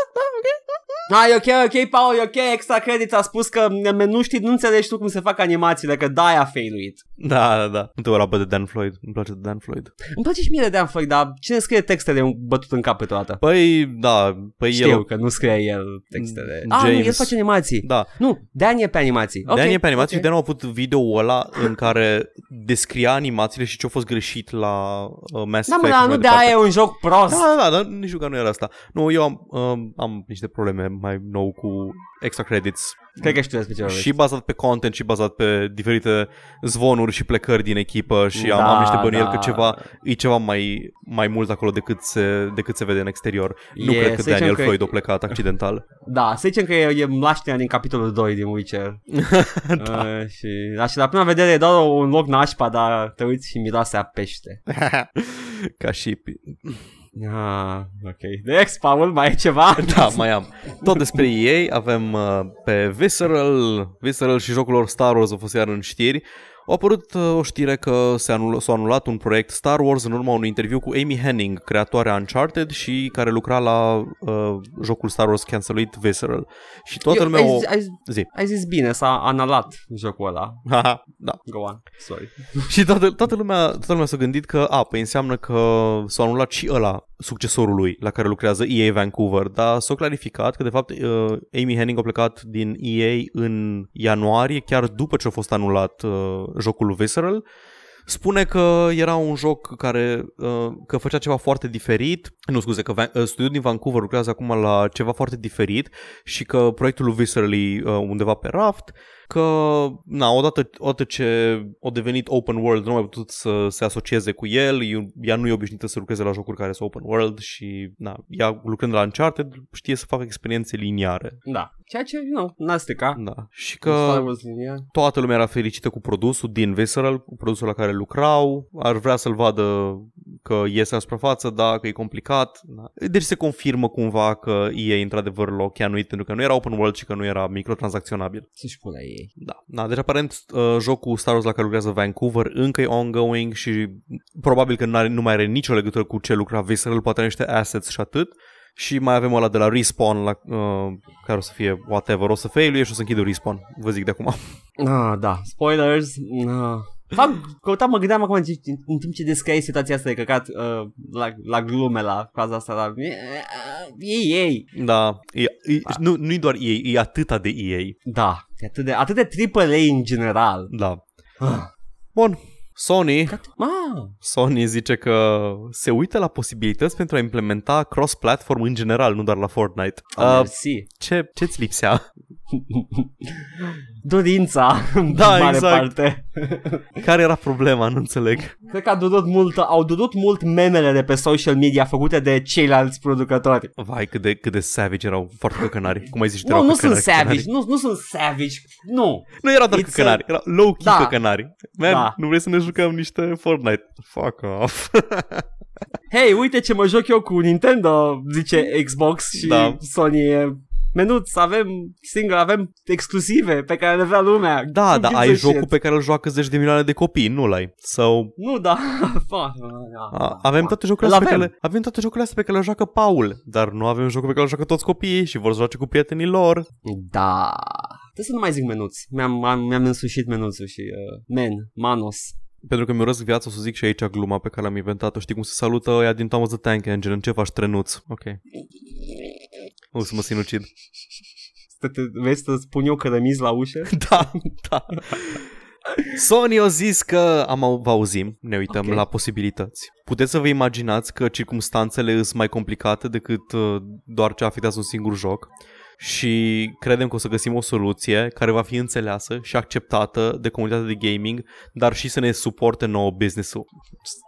[1.13, 3.67] Ah, e ok, ok, Paul, e ok, extra credit a spus că
[4.05, 7.05] nu știi, nu înțelegi tu cum se fac animațiile, că da, a failuit.
[7.23, 7.91] Da, da, da.
[7.95, 9.93] Nu te ura de Dan Floyd, îmi place de Dan Floyd.
[10.15, 13.05] Îmi place și mie de Dan Floyd, dar cine scrie textele bătut în cap pe
[13.05, 13.35] toată?
[13.39, 15.05] Păi, da, păi Știu el...
[15.05, 16.63] că nu scrie el textele.
[16.69, 16.83] James...
[16.83, 17.81] Ah, nu, el face animații.
[17.81, 18.05] Da.
[18.17, 19.43] Nu, Dan e pe animații.
[19.47, 20.29] Okay, Dan e pe animații okay.
[20.29, 24.51] și Dan a avut video ăla în care descria animațiile și ce a fost greșit
[24.51, 25.03] la
[25.33, 25.93] uh, Mass da, Effect.
[25.93, 27.33] Da, nu de aia e un joc prost.
[27.33, 28.69] Da, da, da, nici că nu era asta.
[28.93, 32.95] Nu, eu am, um, am niște probleme mai nou cu extra credits.
[33.21, 36.27] Cred că știu despre ce Și bazat pe content și bazat pe diferite
[36.61, 39.29] zvonuri și plecări din echipă și da, am, am niște bănuieli da.
[39.29, 43.55] că ceva, e ceva mai, mai mult acolo decât se, decât se vede în exterior.
[43.73, 45.85] E, nu cred că Daniel că Floyd a plecat accidental.
[46.05, 48.99] Da, să zicem că e, e mlaștina din capitolul 2 din Witcher.
[49.83, 50.05] da.
[50.05, 53.49] uh, și, da, și la prima vedere e doar un loc nașpa, dar te uiți
[53.49, 54.61] și miroase a pește.
[55.77, 56.21] Ca și
[57.19, 58.21] Ah, ok.
[58.43, 59.75] Next, Paul, mai e ceva?
[59.95, 60.53] Da, mai am.
[60.83, 65.53] Tot despre ei avem uh, pe Visceral, Visceral și jocul lor Star Wars au fost
[65.53, 66.23] iar în știri.
[66.71, 70.11] A apărut uh, o știre că s-a, anul- s-a anulat un proiect Star Wars în
[70.11, 75.27] urma unui interviu cu Amy Henning, creatoarea Uncharted și care lucra la uh, jocul Star
[75.27, 76.47] Wars canceluit Visceral.
[76.83, 77.59] Și toată Eu, lumea ai, o...
[77.69, 77.79] ai,
[78.11, 78.27] zi.
[78.35, 80.53] ai zis bine, s-a anulat jocul ăla.
[80.69, 81.39] Aha, da.
[81.45, 82.29] Go on, sorry.
[82.73, 86.51] și toată, toată, lumea, toată lumea s-a gândit că, a, păi înseamnă că s-a anulat
[86.51, 91.37] și ăla succesorului la care lucrează EA Vancouver, dar s-a clarificat că de fapt uh,
[91.61, 96.43] Amy Henning a plecat din EA în ianuarie, chiar după ce a fost anulat uh,
[96.61, 97.43] jocul Visceral.
[98.05, 102.93] Spune că era un joc care uh, că făcea ceva foarte diferit, nu scuze, că
[102.97, 105.89] uh, studiul din Vancouver lucrează acum la ceva foarte diferit
[106.23, 108.91] și că proiectul lui Visceral e uh, undeva pe raft
[109.31, 114.31] că, na, odată, odată ce a devenit open world, nu mai putut să se asocieze
[114.31, 114.79] cu el,
[115.21, 118.61] ea nu e obișnuită să lucreze la jocuri care sunt open world și, na, ea
[118.63, 121.37] lucrând la Uncharted știe să facă experiențe liniare.
[121.43, 123.17] Da, ceea ce, nu, n-a stricat.
[123.17, 124.23] Da, și că
[124.91, 129.15] toată lumea era fericită cu produsul din Visceral, cu produsul la care lucrau, ar vrea
[129.15, 129.97] să-l vadă
[130.41, 132.59] că iese la suprafață, da, că e complicat.
[132.63, 133.07] Da.
[133.07, 136.93] Deci se confirmă cumva că EA într-adevăr l-a chianuit pentru că nu era open world,
[136.93, 138.49] ci că nu era microtransacționabil.
[138.51, 139.31] Să-și pune ei ei.
[139.35, 143.53] Da, da deci aparent uh, jocul Star Wars la care lucrează Vancouver încă e ongoing
[143.53, 143.89] și
[144.41, 147.89] probabil că nu mai are nicio legătură cu ce lucra Visceral, poate are niște assets
[147.89, 148.29] și atât.
[148.73, 150.93] Și mai avem ăla de la Respawn, la, uh,
[151.25, 154.03] care o să fie whatever, o să failuie și o să închidă Respawn, vă zic
[154.03, 154.33] de acum.
[154.85, 156.13] Ah, da, spoilers.
[156.47, 156.79] Ah.
[157.15, 157.29] Fac,
[157.61, 158.43] căutam, mă gândeam acum în,
[158.85, 162.75] în timp ce descrie situația asta de căcat uh, la, la glume la faza asta,
[162.75, 162.93] dar
[163.97, 164.65] e ei.
[164.83, 165.95] Da, e, e, da.
[165.99, 167.97] Nu, nu-i doar ei, e atâta de ei.
[168.03, 170.67] Da, e atât de, atât de AAA în general.
[170.69, 171.03] Da.
[171.37, 171.59] Ah.
[172.13, 172.37] Bun,
[172.73, 173.39] Sony, ah.
[174.19, 179.37] Sony zice că se uită la posibilități pentru a implementa cross-platform în general, nu doar
[179.37, 180.01] la Fortnite.
[180.15, 180.49] Oh, uh,
[180.97, 182.01] ce, ce-ți lipsea?
[184.03, 185.79] Dorința, în Da, mare exact.
[185.79, 186.25] parte.
[187.05, 187.87] Care era problema?
[187.87, 188.39] Nu înțeleg.
[188.69, 192.41] Cred că a durut mult, au durut mult memele de pe social media făcute de
[192.41, 193.69] ceilalți producători.
[193.75, 196.03] Vai, cât de, cât de savage erau, foarte căcănari.
[196.09, 197.65] Cum ai zis, Nu, erau nu sunt căcănari, savage, căcănari.
[197.65, 199.23] nu, nu sunt savage, nu.
[199.41, 200.97] Nu erau doar It's căcănari, erau low-key Da.
[200.97, 201.55] căcănari.
[201.77, 202.13] Man, Da.
[202.17, 203.83] nu vrei să ne jucăm niște Fortnite?
[204.03, 204.89] Fuck off.
[206.11, 209.75] Hei, uite ce mă joc eu cu Nintendo, zice Xbox și Da.
[209.79, 210.55] Sony e
[210.93, 211.67] Menuț, avem
[212.11, 214.63] singur, avem exclusive pe care le vrea lumea.
[214.71, 215.69] da, Who da, gives ai a jocul shit?
[215.69, 217.73] pe care îl joacă zeci de milioane de copii, nu l-ai.
[217.77, 218.77] So, Nu, da.
[219.29, 219.51] Fuck.
[220.11, 221.39] a, avem toate jocurile Îl astea pe avem.
[221.39, 224.27] care, le- avem toate jocurile astea pe care le joacă Paul, dar nu avem jocul
[224.27, 226.65] pe care le joacă toți copiii și vor să joace cu prietenii lor.
[227.11, 227.49] Da.
[228.13, 228.95] Trebuie să nu mai zic menuț.
[229.09, 232.17] Mi-am, am, mi-am însușit menuțul și uh, men, manos.
[232.67, 235.19] Pentru că mi urăsc viața, o să zic și aici gluma pe care l-am inventat-o.
[235.19, 237.13] Știi cum se salută ăia din Thomas the Tank Engine?
[237.13, 237.95] În ce faci trenuț?
[238.07, 238.21] Ok.
[239.91, 240.61] O să mă sinucid.
[241.79, 243.81] Să te, vezi să spun eu cărămizi la ușă?
[244.09, 244.31] da,
[244.69, 244.85] da.
[246.17, 248.93] Sony a zis că am au- vă auzim, ne uităm Ok.
[248.93, 249.89] la posibilități.
[250.05, 253.75] Puteți să vă imaginați că circumstanțele sunt mai complicate decât uh,
[254.05, 255.47] doar ce afectează un singur joc
[255.97, 260.49] și credem că o să găsim o soluție care va fi înțeleasă și acceptată de
[260.49, 261.41] comunitatea de gaming,
[261.73, 263.65] dar și să ne suporte nouă business-ul.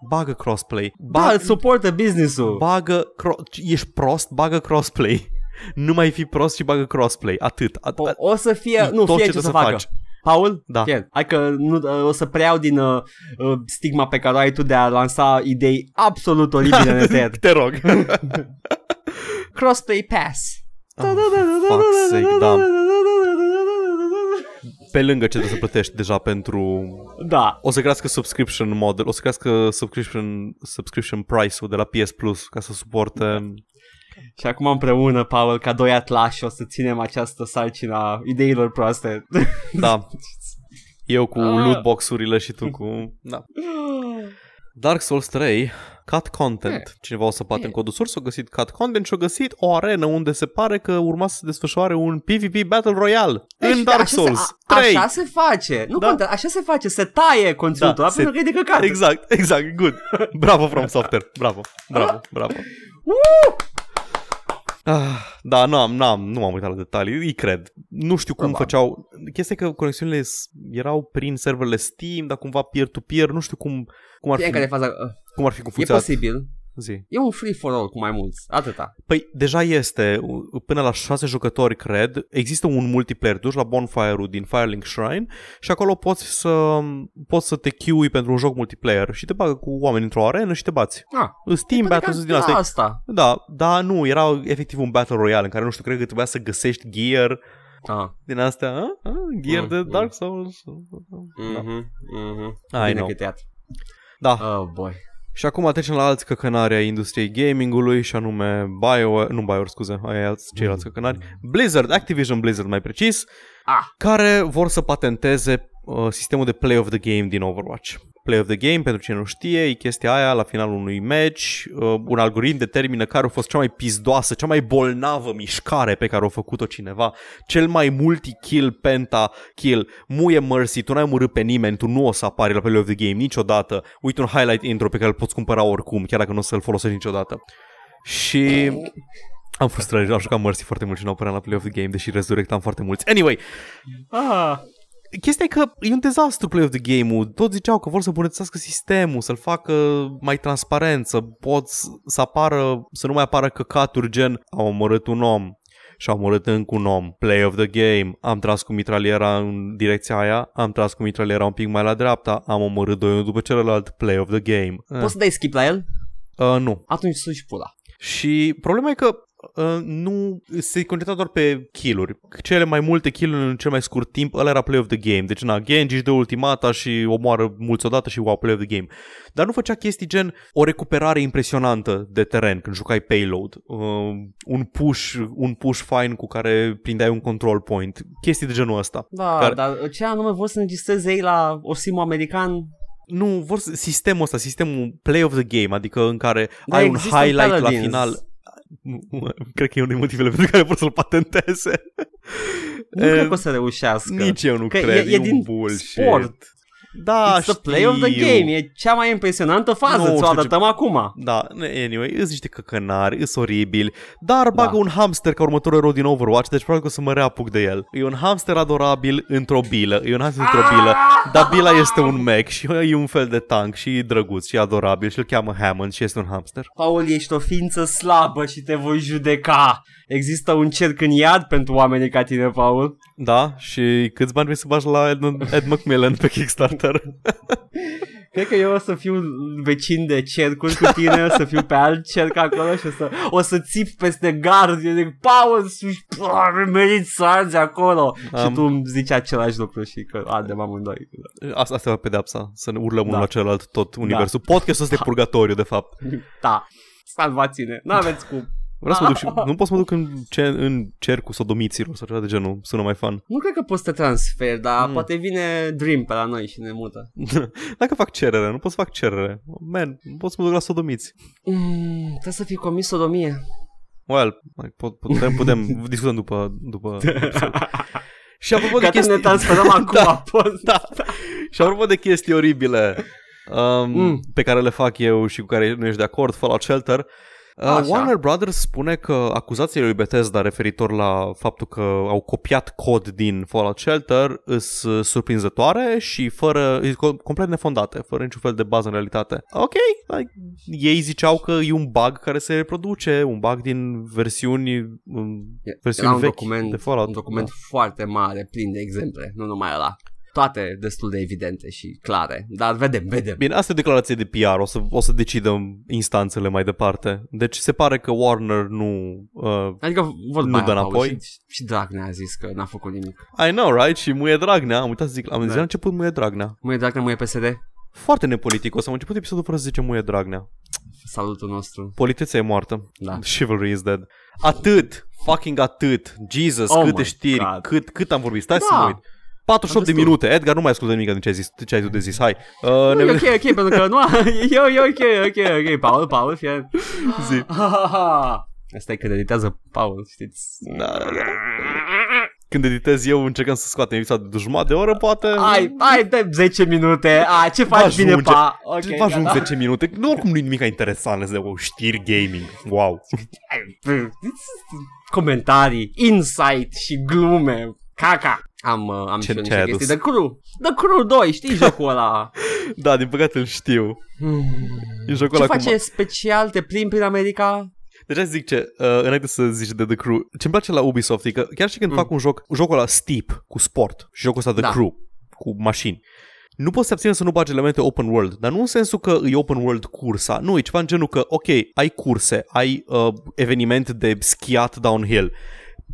[0.10, 0.94] Bagă crossplay.
[0.98, 2.58] Da, Bagă, îți suportă business-ul.
[2.58, 5.32] bagă cro- ești prost, bagă crossplay.
[5.76, 7.36] Nu mai fi prost și bagă crossplay.
[7.40, 7.78] Atât.
[7.78, 9.72] At- O, o să fie, E nu, tot fie ce ce, să trebuie să facă.
[9.72, 9.88] faci.
[10.24, 10.64] Paul?
[10.68, 10.84] Da.
[10.84, 11.08] Fie.
[11.12, 13.02] Hai că nu, uh, o să preiau din uh,
[13.38, 17.38] uh, stigma pe care o ai tu de a lansa idei absolut oribile în eter.
[17.38, 17.74] Te rog.
[19.54, 20.58] Crossplay Pass.
[20.96, 21.06] Oh,
[21.70, 22.58] fuck's sake, da.
[24.92, 26.86] Pe lângă ce trebuie să plătești deja pentru...
[27.28, 27.58] Da.
[27.62, 32.48] O să crească subscription model, o să crească subscription, subscription price-ul de la PS Plus
[32.48, 33.54] ca să suporte...
[34.40, 39.24] Și acum împreună, Paul, ca doi atlași, o să ținem această sarcină a ideilor proaste.
[39.72, 40.08] Da.
[41.06, 41.46] Eu cu Ah.
[41.66, 42.86] lootbox-urile și tu cu...
[43.22, 43.44] Da.
[44.76, 45.72] Dark Souls 3,
[46.06, 46.96] cut content.
[47.02, 49.76] Cineva o să bate în codul source, a găsit cut content și a găsit o
[49.76, 53.84] arenă unde se pare că urma să se desfășoare un PvP Battle Royale Deci, în
[53.84, 54.96] Dark așa Souls Se, a, 3.
[54.98, 55.86] așa se face.
[55.90, 56.00] Nu Da.
[56.00, 56.08] da.
[56.08, 56.88] contează, așa se face.
[56.88, 58.84] Se taie conținutul, Da, da, se- pentru că e de căcat.
[58.84, 59.96] Exact, exact, good.
[60.40, 62.54] Bravo From Software, bravo, bravo, bravo.
[64.84, 67.74] Ah, da, nu am, n-am, nu m-am uitat la detalii, îi cred.
[67.90, 68.66] Nu știu cum Probabil.
[68.78, 69.10] făceau.
[69.34, 73.88] Chestia e că conexiunile s- erau prin serverele Steam, dar cumva peer-to-peer, nu știu cum,
[74.22, 74.90] cum ar Știi fi, care e faza?
[75.36, 76.02] cum ar fi cu E funcționat.
[76.06, 76.48] posibil.
[76.76, 76.92] Zi.
[77.08, 78.46] E un free for all cu mai mulți.
[78.48, 78.96] Atâta.
[79.06, 80.20] Păi deja este,
[80.66, 85.26] până la șase jucători cred, există un multiplayer, duci la bonfire-ul din Firelink Shrine
[85.60, 86.80] și acolo poți să,
[87.28, 90.54] poți să te queue pentru un joc multiplayer și te bagă cu oameni într-o arenă
[90.54, 91.04] și te bați.
[91.22, 92.56] Ah, Steam Battles din astea.
[92.56, 93.04] asta.
[93.06, 96.26] Da, da, nu, era efectiv un Battle Royale în care nu știu, cred că trebuia
[96.26, 97.40] să găsești gear
[97.88, 98.10] Ah.
[98.26, 98.82] din astea, a?
[99.04, 99.12] A?
[99.42, 99.90] gear Mm, de mm.
[99.90, 100.62] Dark Souls.
[100.64, 101.60] Da.
[101.62, 102.58] Mhm, mhm.
[102.72, 103.08] I Bine know.
[103.08, 103.40] chiteat.
[104.20, 104.32] Da.
[104.60, 104.94] Oh boy.
[105.34, 110.00] Și acum trecem la alți căcănari ai industriei gamingului și anume Bio, nu Bio, scuze,
[110.06, 111.18] ai alți, ceilalți căcănari.
[111.42, 113.26] Blizzard, Activision Blizzard mai precis,
[113.66, 113.86] Ah.
[113.98, 117.96] care vor să patenteze uh, sistemul de play of the game din Overwatch.
[118.24, 121.64] Play of the game, pentru cine nu știe, e chestia aia la finalul unui match,
[121.76, 126.08] uh, un algoritm determină care a fost cea mai pizdoasă, cea mai bolnavă mișcare pe
[126.08, 127.14] care a făcut-o cineva,
[127.48, 132.26] cel mai multi-kill, penta-kill, muie mercy, tu n-ai omorât pe nimeni, tu nu o să
[132.26, 135.34] apari la Play of the game niciodată, uite un highlight intro pe care îl poți
[135.34, 137.42] cumpăra oricum, chiar dacă nu o să-l folosești niciodată.
[138.04, 138.72] Și
[139.58, 141.72] am fost răi, am jucat Mercy foarte mult și nu apăream la Play of the
[141.72, 143.10] Game, deși rezurectam foarte mulți.
[143.10, 143.40] Anyway,
[144.10, 144.58] Ah.
[145.22, 147.26] Chestia e că e un dezastru Play of the Game-ul.
[147.26, 149.74] Toți ziceau că vor să îmbunătățească sistemul, să-l facă
[150.22, 155.22] mai transparent, să poți să apară, să nu mai apară căcaturi gen au omorât un
[155.22, 155.52] om
[155.98, 157.12] și au omorât încă un om.
[157.12, 158.12] Play of the game.
[158.22, 161.94] Am tras cu mitraliera în direcția aia, am tras cu mitraliera un pic mai la
[161.94, 163.90] dreapta, am omorât doi unul după celălalt.
[163.90, 164.76] Play of the game.
[164.90, 165.86] Eh, Poți să dai skip la el?
[166.38, 166.84] uh, nu.
[166.88, 167.66] Atunci suși pula.
[168.00, 169.16] Și problema e că
[169.56, 172.20] uh, nu se concentra doar pe kill-uri.
[172.42, 175.22] Cele mai multe kill-uri în cel mai scurt timp, ăla era play of the game.
[175.22, 178.76] Deci, na, Genji își dă ultimata și omoară mulți odată și wow, play of the
[178.76, 178.88] game.
[179.34, 183.80] Dar nu făcea chestii gen o recuperare impresionantă de teren când jucai payload, uh,
[184.46, 189.08] un push, un push fine cu care prindeai un control point, chestii de genul ăsta.
[189.10, 192.52] Da, Care- dar ce anume vor să înregistreze ei la Osimo american?
[193.08, 196.88] Nu, vor să- sistemul ăsta, sistemul play of the game, adică în care Da, ai
[196.88, 197.84] un există în highlight la Paladins.
[197.86, 198.10] final.
[199.54, 201.84] Cred că e unul din motivele pentru care vor să-l patenteze.
[202.90, 204.14] Nu Eh, cred că o să reușească.
[204.14, 205.88] Nici eu nu Că cred, e, e un din bullshit.
[205.90, 206.53] sport.
[207.04, 208.26] Da, It's the play of the știu.
[208.26, 208.52] game.
[208.52, 209.98] E cea mai impresionantă fază.
[209.98, 211.14] Nu Ți-o știu ce- arătăm acum.
[211.16, 211.48] Da,
[211.86, 214.78] anyway, îs niște căcănari, îs oribili, dar bagă Da.
[214.78, 217.62] un hamster ca următorul erou din Overwatch, deci probabil că o să mă reapuc de
[217.62, 217.86] el.
[217.92, 220.96] E un hamster adorabil într-o bilă, e un hamster într-o bilă,
[221.32, 224.56] dar bila este un mech și e un fel de tank și e drăguț și
[224.56, 226.66] e adorabil și îl cheamă Hammond și este un hamster.
[226.76, 229.82] Paul, ești o ființă slabă și te voi judeca.
[230.08, 232.98] Există un cerc în iad pentru oamenii ca tine, Paul.
[233.16, 235.20] Da, și câți bani vrei să bagi la Ed,
[235.54, 237.02] Ed McMillan pe Kickstarter?
[238.32, 239.22] Cred că eu o să fiu
[239.64, 243.10] vecin de cercuri cu tine, o să fiu pe alt cerc acolo și o să,
[243.30, 244.86] o să țip peste gard.
[244.86, 245.96] Eu zic, Paul, sus,
[246.72, 248.16] merit să arzi acolo.
[248.32, 250.96] Am- Și tu îmi zici același lucru și că ardem amândoi.
[251.54, 253.20] Asta, asta e pedeapsa, să ne urlăm unul Da.
[253.20, 254.40] la celălalt tot universul.
[254.40, 255.98] Podcastul ăsta e purgatoriu, de fapt.
[256.42, 256.68] Da,
[257.06, 258.48] salvați-ne, n-aveți cum.
[258.84, 261.96] Vreau să mă duc și, nu pot să mă duc în, ce, în cercul sodomiților
[261.96, 263.24] sau ceva de genul, sună mai fun.
[263.28, 264.94] Nu cred că poți să te transferi, dar Mm.
[264.94, 267.12] poate vine Dream pe la noi și ne mută.
[267.80, 269.42] Dacă fac cerere, nu pot să fac cerere.
[269.72, 271.14] Man, nu pot să mă duc la sodomiți.
[271.44, 273.42] Mm, trebuie să fii comis sodomie.
[274.06, 277.52] Well, mai pot, putem, putem discutăm după, după episod.
[278.40, 279.16] Și apropo de Gata, chestii...
[279.16, 279.90] ne transferăm acum.
[279.94, 280.24] Da.
[280.32, 280.82] poți- da.
[281.52, 282.96] Și apropo de chestii oribile
[283.52, 284.20] um, Mm.
[284.34, 287.06] pe care le fac eu și cu care nu ești de acord, Fallout Shelter, uh,
[287.58, 287.86] Așa.
[287.88, 293.44] Warner Brothers spune că acuzațiile lui Bethesda referitor la faptul că au copiat cod din
[293.48, 298.64] Fallout Shelter sunt uh, surprinzătoare și fără, e co- complet nefondate, fără niciun fel de
[298.64, 299.44] bază în realitate.
[299.52, 299.74] Ok,
[300.08, 300.32] like,
[300.66, 306.08] ei ziceau că e un bug care se reproduce, un bug din versiuni, um, versiuni
[306.08, 307.08] Era un vechi document, de Fallout.
[307.08, 307.54] un document Da.
[307.70, 309.96] foarte mare, plin de exemple, nu numai ăla.
[310.34, 313.36] Toate destul de evidente și clare, dar vedem, vedem.
[313.38, 317.24] Bine, asta e o declarație de PR, o să, o să decidăm instanțele mai departe.
[317.30, 319.14] Deci se pare că Warner nu...
[319.34, 321.08] Uh, Adică vorba Nu aia, dă Paul, înapoi?
[321.22, 323.20] Și, și Dragnea a zis că n-a făcut nimic.
[323.48, 323.98] I know, right?
[323.98, 325.56] Și Muie Dragnea, am uitat să zic, am zis Da.
[325.56, 326.58] la început Muie Dragnea.
[326.62, 327.58] Mâine Dragnea, mâine PSD,
[327.92, 330.50] Foarte nepoliticos, am început episodul fără să zicem Muie Dragnea.
[331.06, 331.92] salutul nostru.
[331.96, 332.92] Politețea e moartă.
[333.00, 333.20] Da.
[333.38, 334.00] Chivalry is dead.
[334.42, 336.16] Atât, fucking atât.
[336.30, 337.62] Jesus, Oh câte my știri, God.
[337.62, 338.42] cât, cât am vorbit.
[338.42, 338.66] Stai Da.
[338.70, 338.98] să mă uit.
[339.46, 340.04] 48 de Destul.
[340.10, 340.28] minute.
[340.34, 342.20] Edgar, nu mai ascultă nimic din ce ai zis, ce ai tu de zis.
[342.20, 342.36] Hai.
[342.62, 343.16] Uh, Nu, ne e vedem.
[343.30, 344.00] ok, ok, pentru că nu,
[344.50, 346.68] e, e ok, ok, ok, Paul, Paul, fie.
[347.30, 347.44] Zi.
[348.78, 350.58] Asta e când editează Paul, știți?
[350.78, 351.22] Da, da, da.
[352.48, 355.28] Când editez eu, încercăm să scoatem episoada de jumătate de oră, poate...
[355.38, 358.32] Ai, ai de 10 minute, a, ce Va faci bine, ajunge.
[358.32, 358.60] pa?
[358.64, 359.38] Ok, Ok, vă ajung gata.
[359.40, 359.90] 10 minute.
[359.98, 362.46] Nu oricum nu e nimic interesant de o știri gaming.
[362.70, 363.02] Wow.
[365.12, 367.76] comentarii, insight și glume.
[367.94, 368.40] Caca.
[368.66, 369.86] Am, uh, am Ce- și eu ce niște ai chestii.
[369.86, 369.88] adus?
[369.88, 370.40] The Crew.
[370.62, 372.30] The Crew 2, știi jocul ăla?
[372.76, 373.98] Da, din păcate îl știu.
[375.08, 375.80] E jocul Ce ăla face cu...
[375.80, 376.50] special?
[376.50, 377.72] Te plimbi prin America?
[378.08, 381.32] Deja zic ce, uh, înainte să zici de The Crew, ce-mi place la Ubisoft e
[381.32, 381.98] că chiar și când Mm.
[381.98, 384.70] fac un joc, jocul ăla steep, cu sport, și jocul ăsta The Da.
[384.70, 384.96] Crew,
[385.30, 386.00] cu mașini,
[386.56, 389.20] nu poți să abține să nu bagi elemente open world, dar nu în sensul că
[389.26, 393.08] e open world cursa, nu, e ceva în genul că, ok, ai curse, ai uh,
[393.36, 395.32] eveniment de schiat downhill,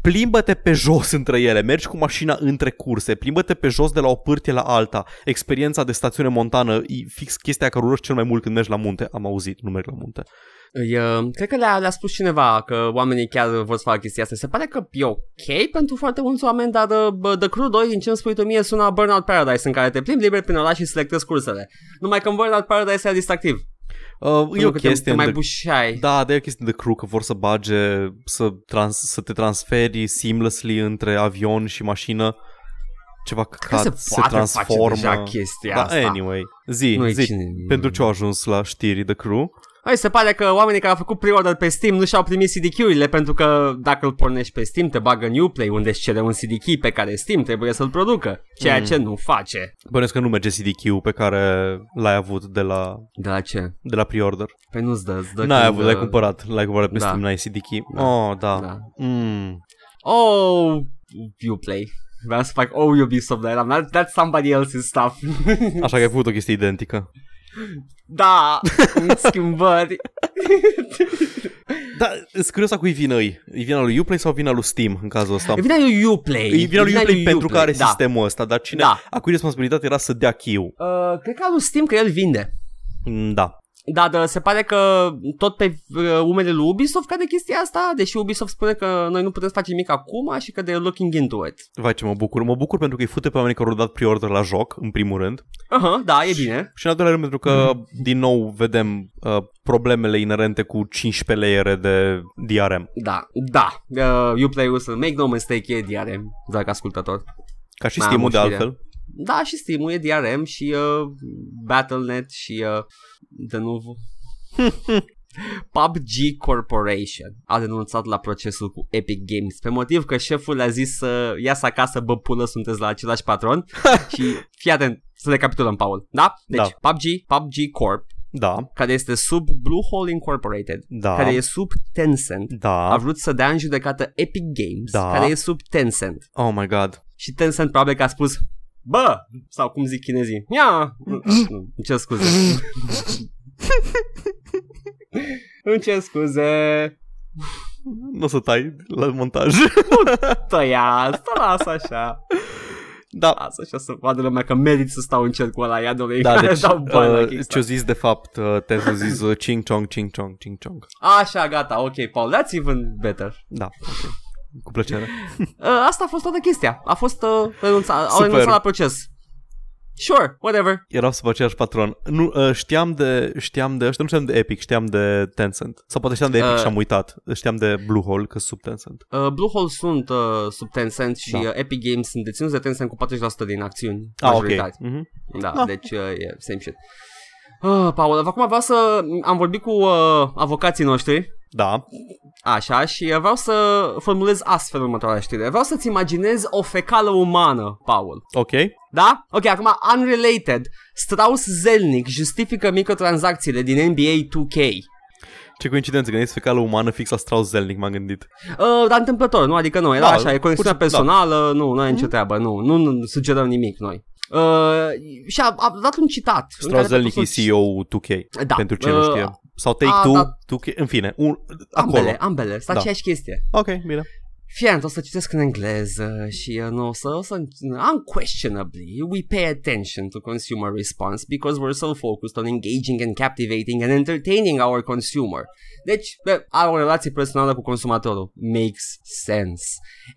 [0.02, 4.08] plimbă-te pe jos între ele, mergi cu mașina între curse, plimbă-te pe jos de la
[4.08, 8.24] o pârtie la alta, experiența de stațiune montană, e fix chestia care urăști cel mai
[8.24, 10.24] mult când mergi la munte, am auzit, nu merg la munte.
[10.72, 14.24] Îi, uh, cred că le-a, le-a spus cineva că oamenii chiar vor să facă chestia
[14.24, 14.36] asta.
[14.36, 17.88] Se pare că e ok pentru foarte mulți oameni, dar uh, bă, The Crew 2,
[17.88, 20.56] din ce îmi spui tu mie, sună Burnout Paradise, în care te plimbi liber prin
[20.56, 21.70] oraș și selectezi cursele.
[22.00, 23.56] Numai că în Burnout Paradise era distractiv.
[24.20, 25.32] Uh, e Pentru o că te, chestie te mai de...
[25.32, 25.94] bușai.
[25.94, 30.08] Da, de o chestie de crew că vor să bage, să, trans, să te transferi
[30.08, 32.36] seamlessly între avion și mașină.
[33.26, 34.96] Ceva Că căcat, se se, poate transformă.
[34.96, 36.08] face deja chestia da, asta.
[36.08, 36.42] anyway.
[36.66, 37.26] Zi, Nu-i zi.
[37.26, 37.44] cine...
[37.68, 39.52] Pentru ce au ajuns la știri de crew?
[39.84, 43.08] Hai, se pare că oamenii care au făcut pre-order pe Steam nu și-au primit CD-urile
[43.08, 46.32] pentru că dacă îl pornești pe Steam te bagă în Uplay unde îți cere un
[46.32, 48.84] CD key pe care Steam trebuie să-l producă, ceea Mm.
[48.86, 49.74] ce nu face.
[49.90, 53.60] Bănesc că nu merge CDQ pe care l-ai avut de la, De la ce?
[53.82, 54.48] de la pre-order.
[54.72, 56.48] Păi nu-ți dă, îți dă N-ai când, avut, l-ai uh, cumpărat.
[56.48, 57.06] L-ai cumpărat pe da.
[57.06, 57.96] Steam, n-ai CDQ.
[57.96, 58.04] Da.
[58.04, 58.60] Oh, da.
[58.62, 58.78] Da.
[59.06, 59.66] Mm.
[60.02, 60.78] Oh,
[61.52, 61.92] Uplay.
[62.28, 65.16] Vreau să fac oh Ubisoft, dar eram, that, that's somebody else's stuff.
[65.84, 67.12] Așa că ai făcut o chestie identică.
[68.06, 68.60] Da,
[68.94, 69.96] cu schimbări.
[71.98, 73.42] Da, îți curios a cui vina îi.
[73.52, 75.54] E vina lui Uplay sau vina lui Steam în cazul ăsta?
[75.58, 76.50] E vina lui Uplay.
[76.50, 77.86] E vina lui Uplay pentru că are da.
[77.86, 79.02] sistemul ăsta, dar cine, Da.
[79.10, 80.62] a cui responsabilitatea era să dea kill.
[80.62, 82.54] Uh, cred că a lui Steam că el vinde.
[83.06, 83.34] Mm,
[83.94, 84.02] Da.
[84.02, 88.18] Da, dar se pare că tot pe uh, umele lui Ubisoft cade chestia asta, deși
[88.18, 91.46] Ubisoft spune că noi nu putem să facem nimic acum și că they're looking into
[91.48, 91.54] it.
[91.74, 92.44] Vai ce mă bucur.
[92.44, 94.92] Mă bucur pentru că îi fute pe oamenii care au dat pre-order la joc, în
[94.92, 95.46] primul rând.
[95.68, 96.72] Aha, da, e bine.
[96.76, 97.72] Și în al doilea rând pentru că,
[98.04, 102.90] din nou, vedem uh, problemele inerente cu 15 layere de DRM.
[103.04, 103.84] Da, da.
[104.34, 107.24] Uh, Uplay-ul să make no mistake e DRM, drag ascultător.
[107.82, 108.54] Ca și Mai am Steam-ul o de știre.
[108.56, 108.80] altfel.
[109.14, 111.08] Da, și Steam-ul e DRM și uh,
[111.66, 112.84] Battle.net și uh,
[113.30, 113.80] de nu...
[115.72, 120.96] PUBG Corporation a denunțat la procesul cu Epic Games pe motiv că șeful le-a zis
[120.98, 123.66] să iasă acasă, bă pulă, sunteți la același patron
[124.16, 124.24] și
[124.58, 126.34] fii atent, să recapitulăm, Paul, da?
[126.48, 126.90] Deci Da.
[126.90, 132.90] PUBG, PUBG Corp, Da, care este sub Bluehole Incorporated, da, care e sub Tencent, a
[132.90, 132.98] da.
[132.98, 135.12] vrut să dea în judecată Epic Games, Da.
[135.12, 136.30] care e sub Tencent.
[136.34, 137.04] Oh my god.
[137.16, 138.38] Și Tencent probabil că a spus
[138.82, 139.18] Bă!
[139.50, 140.96] Sau cum zic chinezii Ia!
[141.06, 142.24] Nu, îmi cer scuze
[145.64, 147.00] Îmi cer scuze
[148.12, 149.56] Nu o să tai la montaj.
[150.48, 152.26] Tăia, stă lasă așa
[153.12, 156.22] da, Lasă așa să vadă lumea că merit să stau în cercul ăla Ia domnule,
[156.22, 157.46] da, care deci dau bani la uh, Kickstarter.
[157.46, 160.86] ce-o zis de fapt, uh, Tencent a zis uh, ching chong, ching chong, ching chong.
[161.20, 164.12] Așa, gata, ok, Paul, that's even better Da, ok.
[164.64, 165.08] Cu plăcere.
[165.40, 168.26] uh, Asta a fost toată chestia A fost uh, renunțat, au Super.
[168.26, 169.04] renunțat la proces
[170.02, 171.98] Sure, whatever Erau sub același patron.
[172.06, 175.84] Nu, uh, știam de, știam de ăștia, nu știam de Epic, știam de Tencent.
[175.88, 176.58] Sau poate știam de Epic Uh.
[176.60, 177.16] și am uitat.
[177.34, 179.06] Știam de Bluehole, că sub Tencent.
[179.10, 180.18] Uh, Bluehole sunt uh,
[180.50, 181.38] sub Tencent și Da.
[181.40, 184.12] uh, Epic Games sunt deținuți de Tencent cu 40% din acțiuni.
[184.18, 184.34] Ah, ok.
[184.34, 184.78] majoritate.
[184.80, 185.10] Mhm.
[185.40, 185.66] Da, Da.
[185.66, 186.74] deci uh, e same shit.
[187.62, 189.02] Uh, Paul, acum vreau să...
[189.22, 191.84] Am vorbit cu uh, avocații noștri, Da,
[192.44, 193.54] așa, și uh, vreau să
[194.00, 195.50] formulez astfel următoarea știre.
[195.50, 198.24] Vreau să-ți imaginezi o fecală umană, Paul.
[198.34, 198.52] ok.
[198.92, 199.24] Da?
[199.30, 200.66] Ok, acum, unrelated.
[200.94, 204.68] Strauss Zelnick justifică microtransacțiile din NBA 2K.
[205.58, 208.28] Ce coincidență, gândiți fecală umană fix la Strauss Zelnick, m-am gândit.
[208.60, 209.56] Uh, dar întâmplător, nu?
[209.56, 212.38] Adică nu, era Da, așa, e conexiunea pur și- personală, nu, nu ai nicio treabă,
[212.38, 214.04] nu, nu, nu sugerăm nimic noi.
[214.30, 214.88] Uh,
[215.28, 216.46] și a, a dat un citat.
[216.62, 218.56] în care Strauss Zelnick e profesorul- CEO 2K, Da.
[218.56, 219.39] pentru cine nu Uh, știe.
[219.60, 220.38] Sau a, Take-Two, da.
[220.46, 221.40] 2K, în fine, un,
[221.72, 221.98] acolo.
[221.98, 222.74] Ambele, ambele, sunt Da.
[222.80, 223.44] aceeași chestie.
[223.52, 224.02] Ok, bine.
[224.52, 227.42] Fie, o să citesc în engleză și uh, nu o să, o să
[227.94, 233.82] unquestionably we pay attention to consumer response because we're so focused on engaging and captivating
[233.82, 235.44] and entertaining our consumer.
[235.86, 238.32] Deci, bă, are o relație personală cu consumatorul.
[238.36, 239.64] Makes sense.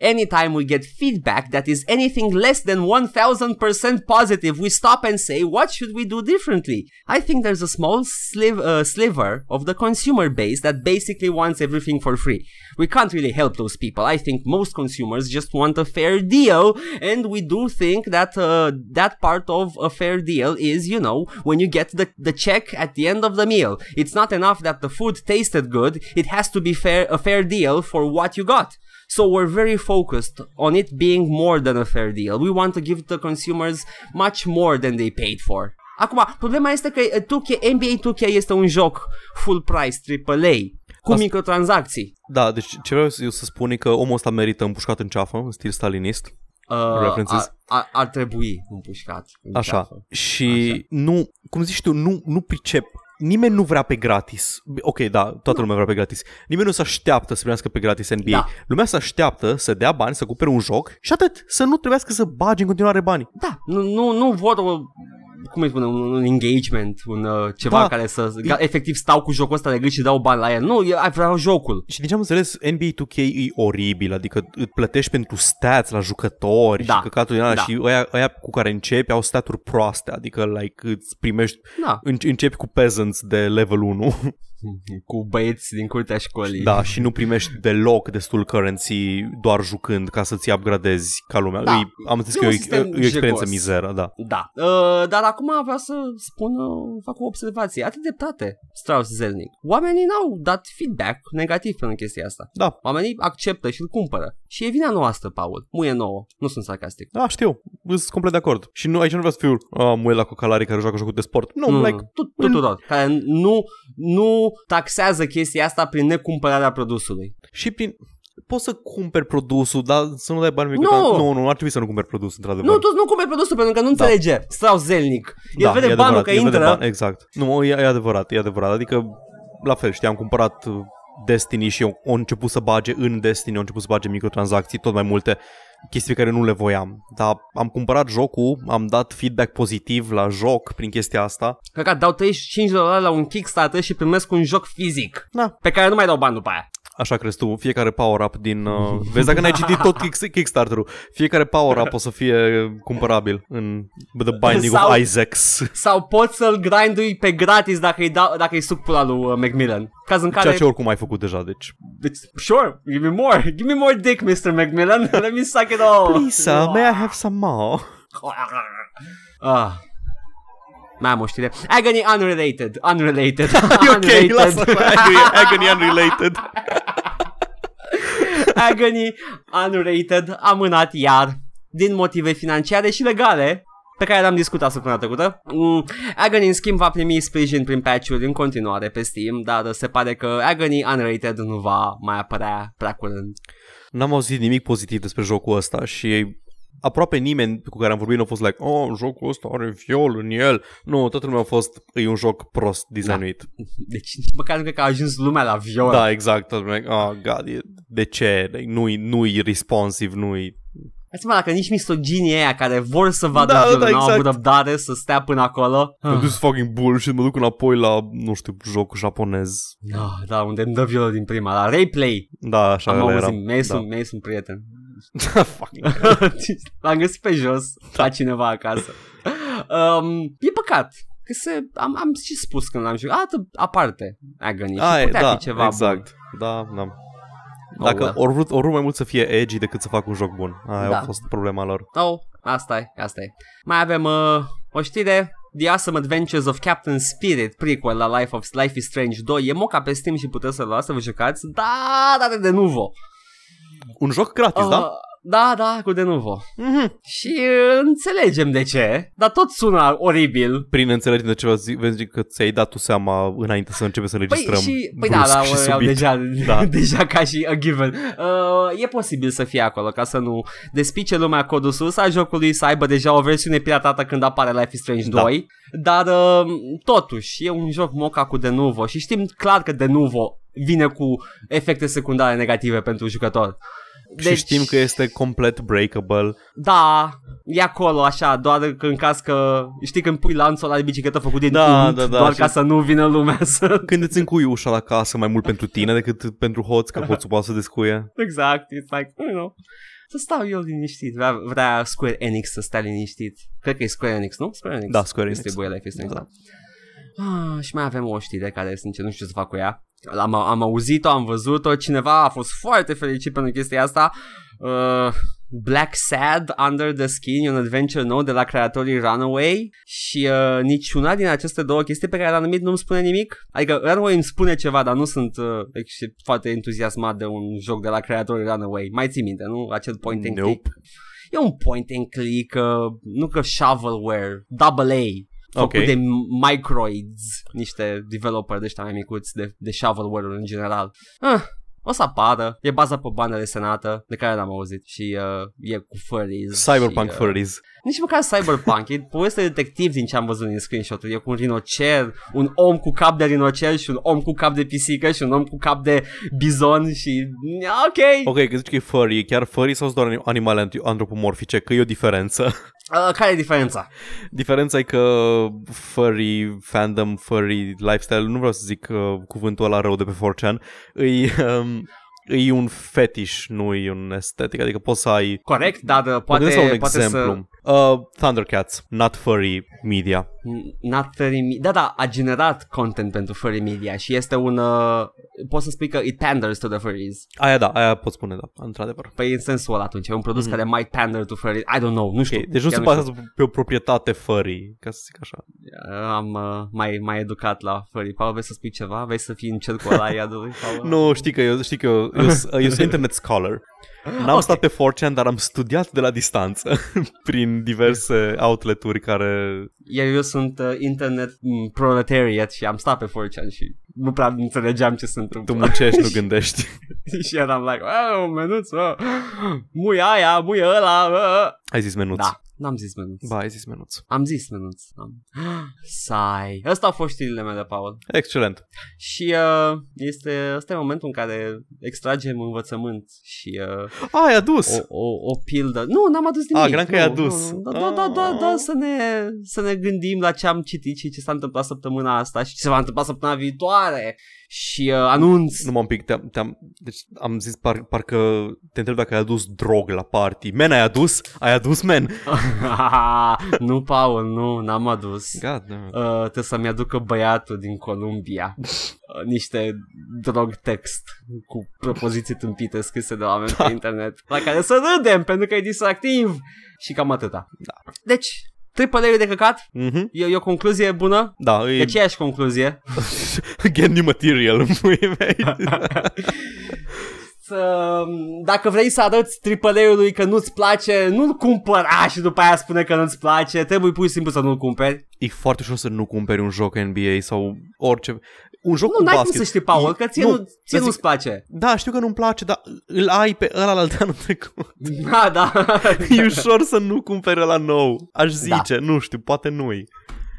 [0.00, 5.42] Anytime we get feedback that is anything less than 1000% positive, we stop and say,
[5.42, 6.86] what should we do differently?
[7.06, 11.60] I think there's a small sliv- uh, sliver of the consumer base that basically wants
[11.60, 12.40] everything for free.
[12.78, 14.04] We can't really help those people.
[14.04, 16.64] I think most consumers just want a fair deal,
[17.10, 21.18] and we do think that uh, that part of a fair deal is, you know,
[21.48, 23.72] when you get the, the check at the end of the meal.
[24.00, 27.42] It's not enough that the food tasted good, it has to be fair a fair
[27.56, 28.70] deal for what you got.
[29.14, 32.38] So we're very focused on it being more than a fair deal.
[32.38, 33.78] We want to give the consumers
[34.14, 35.62] much more than they paid for.
[35.98, 40.54] Acum, problema este că uh, 2K, NBA 2K este un joc full price AAA
[41.02, 42.12] cu Asta- microtransacții.
[42.28, 45.36] Da, deci ce vreau eu să spun e că omul ăsta merită împușcat în ceafă,
[45.36, 46.34] în stil stalinist.
[46.68, 47.38] Uh, References?
[47.40, 49.26] ar, ar, ar trebui împușcat.
[49.42, 49.70] în Așa.
[49.72, 50.04] ceafă.
[50.10, 50.86] Și Așa.
[50.88, 52.84] nu, cum zici tu, nu, nu pricep.
[53.18, 54.56] Nimeni nu vrea pe gratis.
[54.80, 56.22] Ok, da, toată lumea vrea pe gratis.
[56.48, 58.30] Nimeni nu se așteaptă să primească pe gratis NBA.
[58.30, 58.46] Da.
[58.66, 61.44] Lumea se așteaptă să dea bani, să cumpere un joc și atât.
[61.46, 63.28] Să nu trebuiască să bagi în continuare bani.
[63.40, 64.78] Da, nu, nu, nu vor o,
[65.50, 67.88] cum îi spune, un, un engagement, un uh, ceva Da.
[67.88, 70.62] care să, ca, efectiv stau cu jocul ăsta de gât și dau bani la el.
[70.62, 71.84] Nu, eu vreau jocul.
[71.88, 76.00] Și din ce am înțeles, NBA 2K e oribil, adică îți plătești pentru stats la
[76.00, 76.94] jucători Da.
[76.94, 77.62] și căcatul din ăla Da.
[77.62, 82.16] și ăia, ăia cu care începi au staturi proaste, adică like, îți primești, Da, în,
[82.20, 84.14] începi cu peasants de level 1
[85.04, 86.62] cu băieți din curtea școlii.
[86.62, 91.62] Da, și nu primești deloc destul currency doar jucând ca să-ți upgradezi ca lumea.
[91.62, 91.74] Da.
[91.76, 93.50] Îi, am înțeles E că e, un o- sistem e, o experiență jegos.
[93.50, 94.12] mizeră, da.
[94.28, 97.84] Da, uh, dar acum vreau să spun, uh, fac o observație.
[97.84, 99.52] Atât de dreptate, Strauss Zelnick.
[99.62, 102.48] Oamenii n-au dat feedback negativ pentru chestia asta.
[102.52, 104.36] Da, Oamenii acceptă și îl cumpără.
[104.46, 105.66] Și e vina noastră, Paul.
[105.70, 106.24] Muie nouă.
[106.38, 107.08] Nu sunt sarcastic.
[107.12, 108.68] da, știu, sunt complet de acord.
[108.72, 111.20] Și nu, aici nu vreau să fiu uh, muie la cocalari care joacă jocul de
[111.20, 111.50] sport.
[111.54, 112.84] Nu, Nu, like, nu, tu- tuturor.
[112.88, 113.60] Care nu,
[113.96, 117.34] nu taxează chestia asta prin necumpărarea produsului.
[117.52, 117.94] și prin...
[118.46, 120.80] Poți să cumperi produsul, dar să nu dai bani mici.
[120.90, 121.16] Nu!
[121.16, 122.70] nu, nu, ar trebui să nu cumperi produsul, într-adevăr.
[122.70, 124.04] Nu, tu nu cumperi produsul pentru că nu Da.
[124.04, 124.38] înțelege.
[124.48, 125.34] Strauss Zelnick.
[125.56, 126.70] El da, vede e banul adevărat, că el vede intră.
[126.70, 127.26] Bani, exact.
[127.32, 128.70] Nu, e, e adevărat, e adevărat.
[128.70, 129.04] Adică,
[129.64, 130.74] la fel, știi, am cumpărat uh,
[131.26, 134.92] Destiny și eu au început să bage în Destiny, au început să bage microtransacții, tot
[134.94, 135.38] mai multe
[135.90, 137.06] chestii pe care nu le voiam.
[137.16, 141.58] Dar am cumpărat jocul, am dat feedback pozitiv la joc prin chestia asta.
[141.72, 145.28] Cred că dau 35 de dolari la un Kickstarter și primesc un joc fizic.
[145.32, 145.56] Da.
[145.60, 146.68] Pe care nu mai dau bani după aia.
[147.02, 148.66] Așa crezi tu, fiecare power-up din...
[148.66, 152.36] Uh, vezi dacă n-ai citit tot Kick- Kickstarter-ul, fiecare power-up o să fie
[152.84, 153.84] cumpărabil în
[154.24, 155.62] The Binding Sau- of Isaacs.
[155.72, 159.36] Sau poți să-l grindui pe gratis dacă îi, dau, dacă îi suc pula lui uh,
[159.36, 159.90] Macmillan.
[160.06, 160.44] Caz în care...
[160.46, 161.74] Ceea ce oricum ai făcut deja, deci...
[161.98, 163.54] Deci, sure, give me more.
[163.56, 164.50] Give me more dick, Mr.
[164.52, 165.00] Macmillan.
[165.12, 166.22] Let me suck it all.
[166.22, 167.82] Lisa, may I have some more?
[169.40, 169.72] Ah.
[171.02, 171.52] Mai am o știre.
[171.68, 172.78] Agony unrelated.
[172.82, 173.50] Unrelated.
[173.86, 174.60] E ok, lasă
[174.94, 176.36] agony, agony unrelated.
[178.54, 179.14] Agony
[179.64, 181.38] unrated amânat iar
[181.68, 183.64] din motive financiare și legale
[183.98, 185.40] pe care le-am discutat săptămâna trecută.
[185.44, 185.84] Mm,
[186.16, 190.14] Agony, în schimb, va primi sprijin prin patch-uri în continuare pe Steam, dar se pare
[190.14, 193.36] că Agony Unrated nu va mai apărea prea curând.
[193.90, 196.36] N-am auzit nimic pozitiv despre jocul ăsta și
[196.82, 200.18] aproape nimeni cu care am vorbit nu a fost like, oh, jocul ăsta are viol
[200.18, 200.62] în el.
[200.84, 203.36] Nu, toată lumea a fost, e un joc prost designuit.
[203.56, 203.64] Da.
[203.94, 205.90] Deci nici măcar nu cred că a ajuns lumea la viol.
[205.90, 206.48] Da, exact.
[206.48, 208.48] Toată lumea, like, oh, God, e- de ce?
[208.52, 210.60] Like, nu-i, nu-i responsive, nu-i...
[211.12, 213.88] Hai să mă, dacă nici misoginii aia care vor să vadă Da, da, viol, da,
[213.88, 214.34] nu au avut exact.
[214.34, 215.96] răbdare să stea până acolo.
[216.00, 219.60] Am dus fucking bullshit, mă duc înapoi la, nu știu, jocul japonez.
[219.78, 222.28] Da, da, unde îmi dă violul din prima, la replay.
[222.30, 223.36] Da, așa Am ăla auzit, era.
[223.46, 223.76] mi-ai da.
[223.78, 224.62] un, mi-ai un prieten.
[225.58, 225.86] fucking
[226.80, 227.64] L-am găsit pe jos
[227.96, 228.02] Da.
[228.02, 228.90] la cineva acasă.
[229.68, 230.92] Um, e păcat.
[231.24, 235.20] Că se, am, am și spus când l-am jucat, Arată aparte Agony și Ai, putea
[235.20, 236.14] da, fi ceva exact.
[236.38, 236.82] Da, da.
[236.82, 238.14] Oh, Dacă well.
[238.16, 240.52] ori vrut, ori vrut mai mult să fie edgy decât să facă un joc bun.
[240.68, 240.98] Aia Da.
[240.98, 241.84] a fost problema lor.
[241.94, 242.02] bun.
[242.02, 243.26] Oh, asta e, asta e.
[243.64, 244.38] Mai avem uh,
[244.72, 249.22] o știre The Awesome Adventures of Captain Spirit, prequel la Life, of, Life is Strange
[249.22, 249.46] 2.
[249.46, 251.46] E moca pe Steam și puteți să-l luați să vă jucați.
[251.46, 252.90] Da, da, de nuvo.
[253.98, 254.78] Un joc gratis, da?
[254.78, 254.84] Uh,
[255.24, 256.42] da, da, cu de nuvo.
[256.56, 256.98] Mhm.
[257.02, 260.62] Și uh, înțelegem de ce, dar tot sună oribil.
[260.70, 264.16] Prin înțelegere de ceva zi, vezi că ți-ai dat tu seama înainte să începem să
[264.16, 265.88] Păi, înregistrăm și, păi da, brusc da, și o iau subit.
[265.88, 266.16] deja,
[266.46, 266.64] Da.
[266.78, 267.94] deja ca și a given.
[268.18, 270.40] Uh, e posibil să fie acolo, ca să nu
[270.72, 274.70] despice lumea codul sus a jocului, să aibă deja o versiune piratată când apare Life
[274.72, 275.20] is Strange Da.
[275.20, 275.46] 2,
[275.82, 276.52] dar uh,
[276.84, 280.36] totuși e un joc moca cu Denuvo și știm clar că Denuvo
[280.66, 281.04] vine cu
[281.48, 283.56] efecte secundare negative pentru jucător.
[284.16, 284.26] Deci...
[284.26, 286.32] Și știm că este complet breakable.
[286.54, 287.10] Da,
[287.44, 291.18] e acolo așa, doar că în caz că, știi când pui lanțul ăla de bicicletă
[291.18, 293.82] făcut din Da, unt, da, da, doar și- ca să nu vină lumea să...
[293.86, 297.28] Când îți încui ușa la casă mai mult pentru tine decât pentru hoț, că hoțul
[297.28, 298.12] poate să descuie.
[298.16, 299.54] Exact, it's like, you know,
[300.08, 301.14] să stau eu liniștit.
[301.14, 303.34] Vrea, vrea Square Enix să stea liniștit.
[303.60, 304.48] Cred că e Square Enix, nu?
[304.52, 304.92] Square Enix.
[304.92, 305.42] Da, Square Enix.
[305.42, 306.20] Distribuie Life is Strange, Da.
[306.20, 306.26] da.
[307.56, 309.84] Ah, și mai avem o știre care, sincer, nu știu ce să fac cu ea.
[310.10, 314.10] Am, am auzit-o, am văzut-o, cineva a fost foarte fericit pentru chestia asta.
[314.58, 315.12] Uh,
[315.62, 320.62] Black Sad Under the Skin e un adventure nou de la creatorii Runaway și uh,
[320.62, 323.36] niciuna din aceste două chestii pe care le-am numit nu-mi spune nimic.
[323.50, 327.82] Adică Runaway îmi spune ceva, dar nu sunt uh, ex- foarte entuziasmat de un joc
[327.82, 328.88] de la creatorii Runaway.
[328.92, 329.68] Mai ții minte, nu?
[329.68, 330.50] Acel point and Nope.
[330.50, 330.66] click.
[331.30, 335.04] E un point and click, uh, nu că shovelware, double A,
[335.52, 335.84] făcut Ok.
[335.84, 335.94] de
[336.50, 337.22] microids,
[337.52, 340.90] niște developer de ăștia mai micuți de, de shovelware în general.
[341.20, 341.42] Ah,
[341.84, 345.76] o să apară, e bazat pe bandă desenată de care n-am auzit și uh, e
[345.76, 346.64] cu furries.
[346.64, 347.60] Cyberpunk și, uh, furries.
[347.84, 351.12] nici măcar cyberpunk, e poveste de detectiv din ce am văzut din screenshot-uri.
[351.12, 354.54] E cu un rinocer, un om cu cap de rinocer și un om cu cap
[354.54, 356.02] de pisică și un om cu cap de
[356.38, 357.10] bizon și...
[357.88, 358.26] Ok!
[358.36, 361.58] Ok, că zici că e furry, e chiar furry sau sunt doar animale anti- antropomorfice?
[361.58, 362.54] Că e o diferență.
[362.92, 363.88] Uh, care e diferența?
[364.30, 369.96] Diferența e că furry fandom, furry lifestyle, nu vreau să zic uh, cuvântul ăla rău
[369.96, 370.54] de pe 4chan,
[370.94, 371.88] e, um,
[372.26, 376.20] e un fetish, nu e un estetic, adică poți să ai Corect, dar uh, Mă
[376.20, 377.32] poate, gândesc la un poate exemplu.
[377.32, 377.51] să...
[377.64, 380.28] Uh, Thundercats, not furry media.
[380.80, 384.56] Not furry me- Da, da, a generat content pentru furry media și este un...
[384.58, 385.04] Uh,
[385.48, 387.24] poți să spui că it panders to the furries.
[387.34, 389.12] Aia da, aia pot spune, da, într-adevăr.
[389.14, 390.50] Păi în sensul ăla atunci, e un produs Mhm.
[390.56, 391.60] care might pander to furries.
[391.62, 392.38] I don't know, nu știu.
[392.38, 392.94] Ok, deci nu chiar se știu.
[392.94, 395.44] bazează pe o proprietate furry, ca să zic așa.
[395.90, 398.12] Uh, Am uh, mai, mai educat la furry.
[398.12, 399.04] Paul, vrei să spui ceva?
[399.04, 400.50] Vrei să fii în cercul ăla iadului?
[400.76, 400.88] Paul?
[400.88, 403.60] Nu, știi că eu, știi că eu, eu, sunt- eu sunt internet scholar.
[404.24, 404.42] N-am Ok.
[404.42, 406.78] stat pe 4chan, dar am studiat de la distanță
[407.28, 409.64] prin diverse outleturi care...
[409.84, 414.26] Iar eu sunt uh, internet mm, proletariat și am stat pe 4chan și nu prea
[414.26, 415.54] înțelegeam ce se Tu întâmplă.
[415.54, 416.66] muncești, nu gândești.
[417.28, 418.94] și eram like, oh, menuț, oh,
[419.72, 421.50] muie aia, muie ăla, uh.
[421.72, 422.16] Ai zis menuț.
[422.18, 423.28] Da, n-am zis menuț.
[423.28, 423.94] Ba, ai zis menuț.
[424.06, 424.82] Am zis menuț.
[424.96, 425.10] Am.
[425.82, 426.62] Sai.
[426.66, 427.98] Ăsta au fost știrile mele, Paul.
[428.06, 428.66] Excelent.
[428.96, 429.34] Și
[429.72, 434.68] uh, este, ăsta e momentul în care extragem învățământ și uh, A, ai adus!
[434.76, 435.84] o, o, o pildă.
[435.84, 436.62] Nu, n-am adus nimic.
[436.64, 437.50] Ah, credeam că nu, ai adus.
[437.50, 437.70] Nu, nu.
[437.72, 438.54] Da, da, da, da, da, Ah.
[438.56, 438.96] să ne,
[439.42, 442.60] să ne gândim la ce am citit și ce s-a întâmplat săptămâna asta și ce
[442.60, 444.16] se va întâmpla săptămâna viitoare.
[444.54, 445.62] Și uh, anunț.
[445.62, 449.46] Nu m-am pic, te-am, te-am, deci am zis par, parcă te întreb dacă ai adus
[449.46, 450.50] drog la party.
[450.50, 451.20] Men, ai adus?
[451.38, 452.08] Ai adus, men?
[453.68, 455.38] nu, Paul, nu, n-am adus.
[455.40, 456.00] God, no.
[456.00, 459.74] Uh, trebuie să-mi aducă băiatul din Columbia uh, niște
[460.20, 461.02] drog text
[461.46, 465.60] cu propoziții tâmpite scrise de oameni pe internet la care să râdem pentru că e
[465.60, 466.36] distractiv
[466.78, 467.48] și cam atâta.
[467.58, 467.92] Da.
[468.04, 470.08] Deci, triple de căcat, Mhm.
[470.12, 472.82] e, e o concluzie bună, Da, e e aceeași concluzie.
[473.72, 475.36] get new material în puii mei.
[477.44, 478.02] Să,
[478.44, 482.94] dacă vrei să arăți AAA-ului că nu-ți place, nu-l cumpăra și după aia spune că
[482.96, 485.06] nu-ți place, trebuie pur și simplu să nu-l cumperi.
[485.18, 488.18] E foarte ușor să nu cumperi un joc NBA sau orice.
[488.62, 489.30] Un joc Nu, cu n-ai basket.
[489.32, 491.44] cum să știi, Paul, că ție, nu, Nu, ție să nu-ți zic- place.
[491.48, 494.72] Da, știu că nu-mi place, dar îl ai pe ăla de anul trecut.
[495.10, 495.52] Da, da.
[496.16, 498.08] e ușor să nu cumperi la nou.
[498.12, 499.84] Aș zice, nu știu, poate nu-i.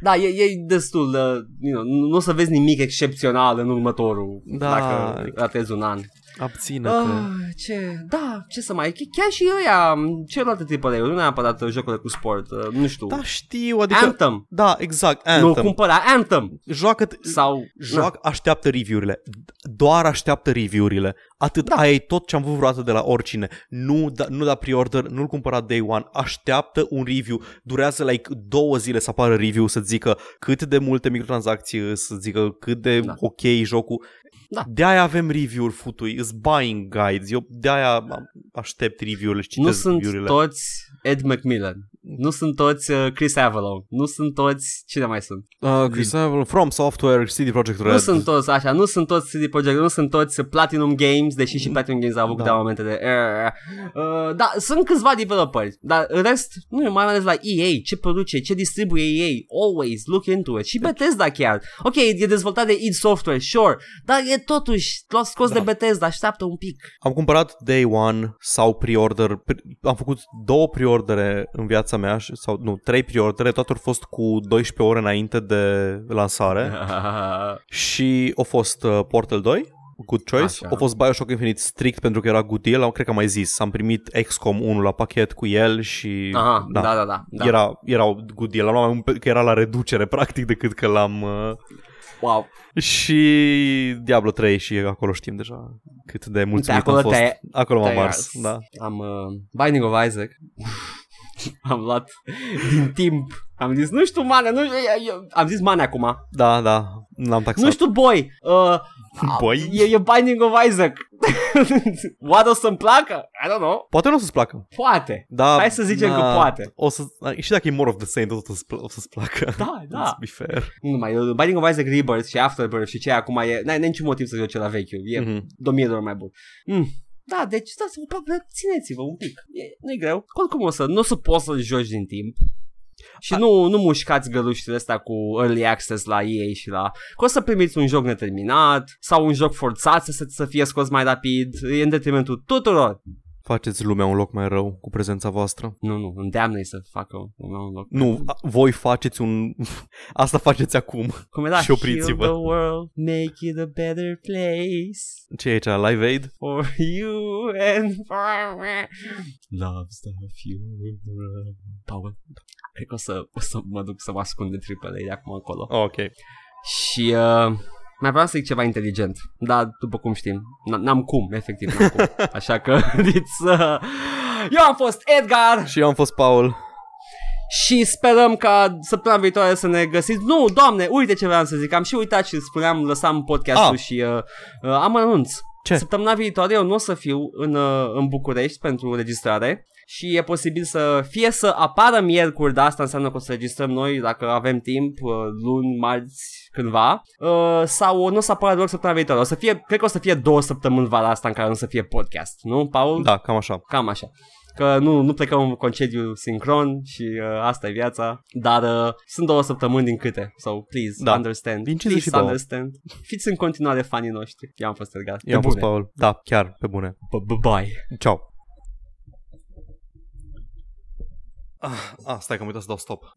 [0.02, 1.18] Da, e, e destul de,
[1.60, 4.70] you know, nu, nu o să vezi nimic excepțional în următorul, Da.
[4.70, 6.00] dacă ratezi un an.
[6.38, 6.96] Abține-te.
[6.96, 9.96] Ah, ce, da, ce să mai, ch- chiar și ăia,
[10.28, 13.08] celelalte AAA-uri, nu neapărat jocurile cu sport, uh, nu știu.
[13.08, 14.00] Da, știu, adică...
[14.06, 15.64] Anthem, Da, exact, nu Anthem.
[15.64, 19.22] cumpăra Anthem joacă sau Joacă, așteaptă review-urile.
[19.76, 21.16] Doar așteaptă review-urile.
[21.38, 21.76] Atât, da.
[21.76, 23.48] aia e tot ce am vrut vreodată de la oricine.
[23.70, 26.06] Nu da, nu da pre-order, nu-l cumpăra day one.
[26.14, 27.42] Așteaptă un review.
[27.64, 32.50] Durează like două zile să apară review să zică cât de multe microtransacții, să zică
[32.60, 33.06] cât de Da.
[33.06, 33.14] da.
[33.20, 34.06] ok e jocul.
[34.54, 34.64] Da.
[34.68, 37.32] De-aia avem review-uri futui, îs buying guides.
[37.32, 40.28] Eu de-aia am- aștept review-urile și nu citesc sunt review-urile.
[40.28, 40.64] toți
[41.04, 45.46] Ed McMillan, nu sunt toți uh, Chris Avalo, nu sunt toți, cine mai sunt?
[45.60, 47.92] Uh, Chris Avalo, From Software, CD Projekt Red.
[47.92, 51.58] Nu sunt toți așa, nu sunt toți CD Projekt, nu sunt toți Platinum Games, deși
[51.58, 52.44] și Platinum Games a avut Da.
[52.44, 57.24] câteva momente de uh, Da, sunt câțiva developeri, dar în rest, nu e mai ales
[57.24, 59.28] la EA, ce produce, ce distribuie EA,
[59.66, 60.66] always look into it.
[60.66, 61.62] Și Bethesda chiar.
[61.84, 65.54] Ok, e dezvoltat de id Software, sure, dar e totuși, l-a scos Da.
[65.54, 66.76] de Bethesda, așteaptă un pic.
[67.00, 69.36] Am cumpărat Day One sau pre-order.
[69.36, 73.80] Pre- am făcut două pre-ordere în viața mea, și- sau nu, trei pre-ordere, toate au
[73.82, 75.64] fost cu 12 ore înainte de
[76.08, 76.72] lansare
[77.84, 79.72] și a fost uh, Portal 2,
[80.06, 80.46] Good choice.
[80.46, 80.68] Așa.
[80.72, 83.28] A fost Bioshock Infinite strict pentru că era good deal, am, cred că am mai
[83.28, 83.60] zis.
[83.60, 87.24] Am primit XCOM 1 la pachet cu el și Aha, da, da, da.
[87.30, 87.46] da.
[87.46, 88.66] Era, era un good deal.
[88.66, 91.26] L-am luat mai mult pe- că era la reducere practic decât că l-am...
[92.24, 92.48] Uh, Wow.
[92.76, 97.16] și Diablo 3 și acolo știm deja cât de mulțumit acolo am fost.
[97.16, 98.42] te-ai- acolo m-am te-ai ars, ars.
[98.42, 98.58] da.
[98.86, 100.30] Am uh, Binding of Isaac.
[101.72, 102.10] am luat
[102.72, 103.32] din timp.
[103.56, 106.16] Am zis, nu știu, mane, nu știu, eu, eu, am zis mane acum.
[106.32, 107.64] Da, da, l-am taxat.
[107.66, 108.32] Nu știu, boy.
[108.42, 108.80] Uh,
[109.40, 109.70] Boy?
[109.72, 110.98] E, e Binding of Isaac.
[112.20, 113.30] Oare o să-mi placă?
[113.46, 113.88] I don't know.
[113.90, 114.68] Poate nu o să-ți placă.
[114.76, 115.26] Poate.
[115.30, 116.72] Da, Hai să zicem da, că poate.
[116.76, 117.04] O să,
[117.40, 119.54] și dacă e more of the same, tot o, să, o să-ți placă.
[119.58, 120.04] Da, da.
[120.16, 120.68] Let's be fair.
[120.82, 123.80] Nu numai, uh, Binding of Isaac Rebirth și Afterbirth și ce e acum e, n-ai,
[123.80, 125.00] n-ai niciun motiv să joci la vechiul.
[125.04, 125.46] E Mhm.
[125.58, 126.30] de mie de ori mai bun.
[126.66, 126.88] Mm.
[127.24, 127.86] Da, deci da,
[128.54, 129.40] țineți-vă un pic.
[129.54, 130.26] E, nu-i greu.
[130.42, 132.36] Oricum o să, nu o să poți să-l joci din timp.
[133.20, 136.92] Și nu, nu mușcați găluștile astea cu early access la EA și la...
[137.18, 140.90] Că o să primiți un joc neterminat sau un joc forțat să, să fie scos
[140.90, 141.54] mai rapid.
[141.72, 143.02] E în detrimentul tuturor.
[143.44, 145.78] Faceți lumea un loc mai rău cu prezența voastră.
[145.80, 147.88] Nu, nu, îndeamnă-i să facă un, un loc.
[147.90, 149.54] Nu, a- voi faceți un...
[150.24, 151.14] Asta faceți acum.
[151.30, 151.62] Cum era?
[151.66, 152.24] și opriți-vă.
[152.26, 155.04] Heal the world, make it a better place.
[155.38, 155.90] Ce e aici?
[155.90, 156.32] Live Aid?
[156.38, 158.88] for you and for me.
[159.66, 161.56] Love's the funeral.
[161.86, 162.18] Paul,
[162.74, 165.34] cred că o să, o să mă duc să mă ascund de triple de acum
[165.34, 165.68] încolo.
[165.70, 165.96] Oh, ok.
[166.64, 167.52] Și uh,
[168.04, 170.42] mai vreau să zic ceva inteligent, dar după cum știm,
[170.74, 172.06] n- n-am cum, efectiv n-am cum.
[172.40, 172.80] Așa că,
[173.18, 173.78] it's, uh,
[174.50, 176.56] eu am fost Edgar Și eu am fost Paul.
[177.66, 180.24] și sperăm ca săptămâna viitoare să ne găsiți.
[180.26, 183.80] Nu, doamne, uite ce vreau să zic, am și uitat și spuneam, lăsam podcastul Ah.
[183.80, 184.18] și uh,
[184.62, 185.32] uh, am anunț.
[185.64, 185.78] Ce?
[185.78, 190.24] Săptămâna viitoare eu nu o să fiu în, uh, în București pentru registrare și e
[190.24, 194.30] posibil să fie să apară miercuri, dar asta înseamnă că o să registrăm noi dacă
[194.30, 195.12] avem timp, uh,
[195.44, 199.22] luni, marți, cândva, uh, sau nu o să apară doar săptămâna viitoare.
[199.22, 201.54] O să fie, cred că o să fie două săptămâni vara asta în care nu
[201.54, 203.04] o să fie podcast, nu, Paul?
[203.04, 203.60] Da, cam așa.
[203.60, 204.10] Cam așa.
[204.56, 209.28] Că nu, nu plecăm în concediu sincron și uh, asta e viața, dar uh, sunt
[209.28, 210.34] două săptămâni din câte.
[210.38, 211.14] So, please, Da.
[211.14, 211.64] understand.
[211.64, 212.22] Din please 52.
[212.22, 212.76] understand.
[213.02, 214.52] Fiți în continuare fanii noștri.
[214.56, 215.20] Eu am fost Edgar.
[215.24, 215.72] Eu am Pe fost bune.
[215.72, 215.92] Paul.
[215.94, 216.98] Da, chiar, pe bune.
[217.42, 217.72] Bye.
[218.00, 218.33] Ciao.
[221.66, 223.04] Ah, ah, stai că am uitat să dau stop.
[223.04, 223.10] Da.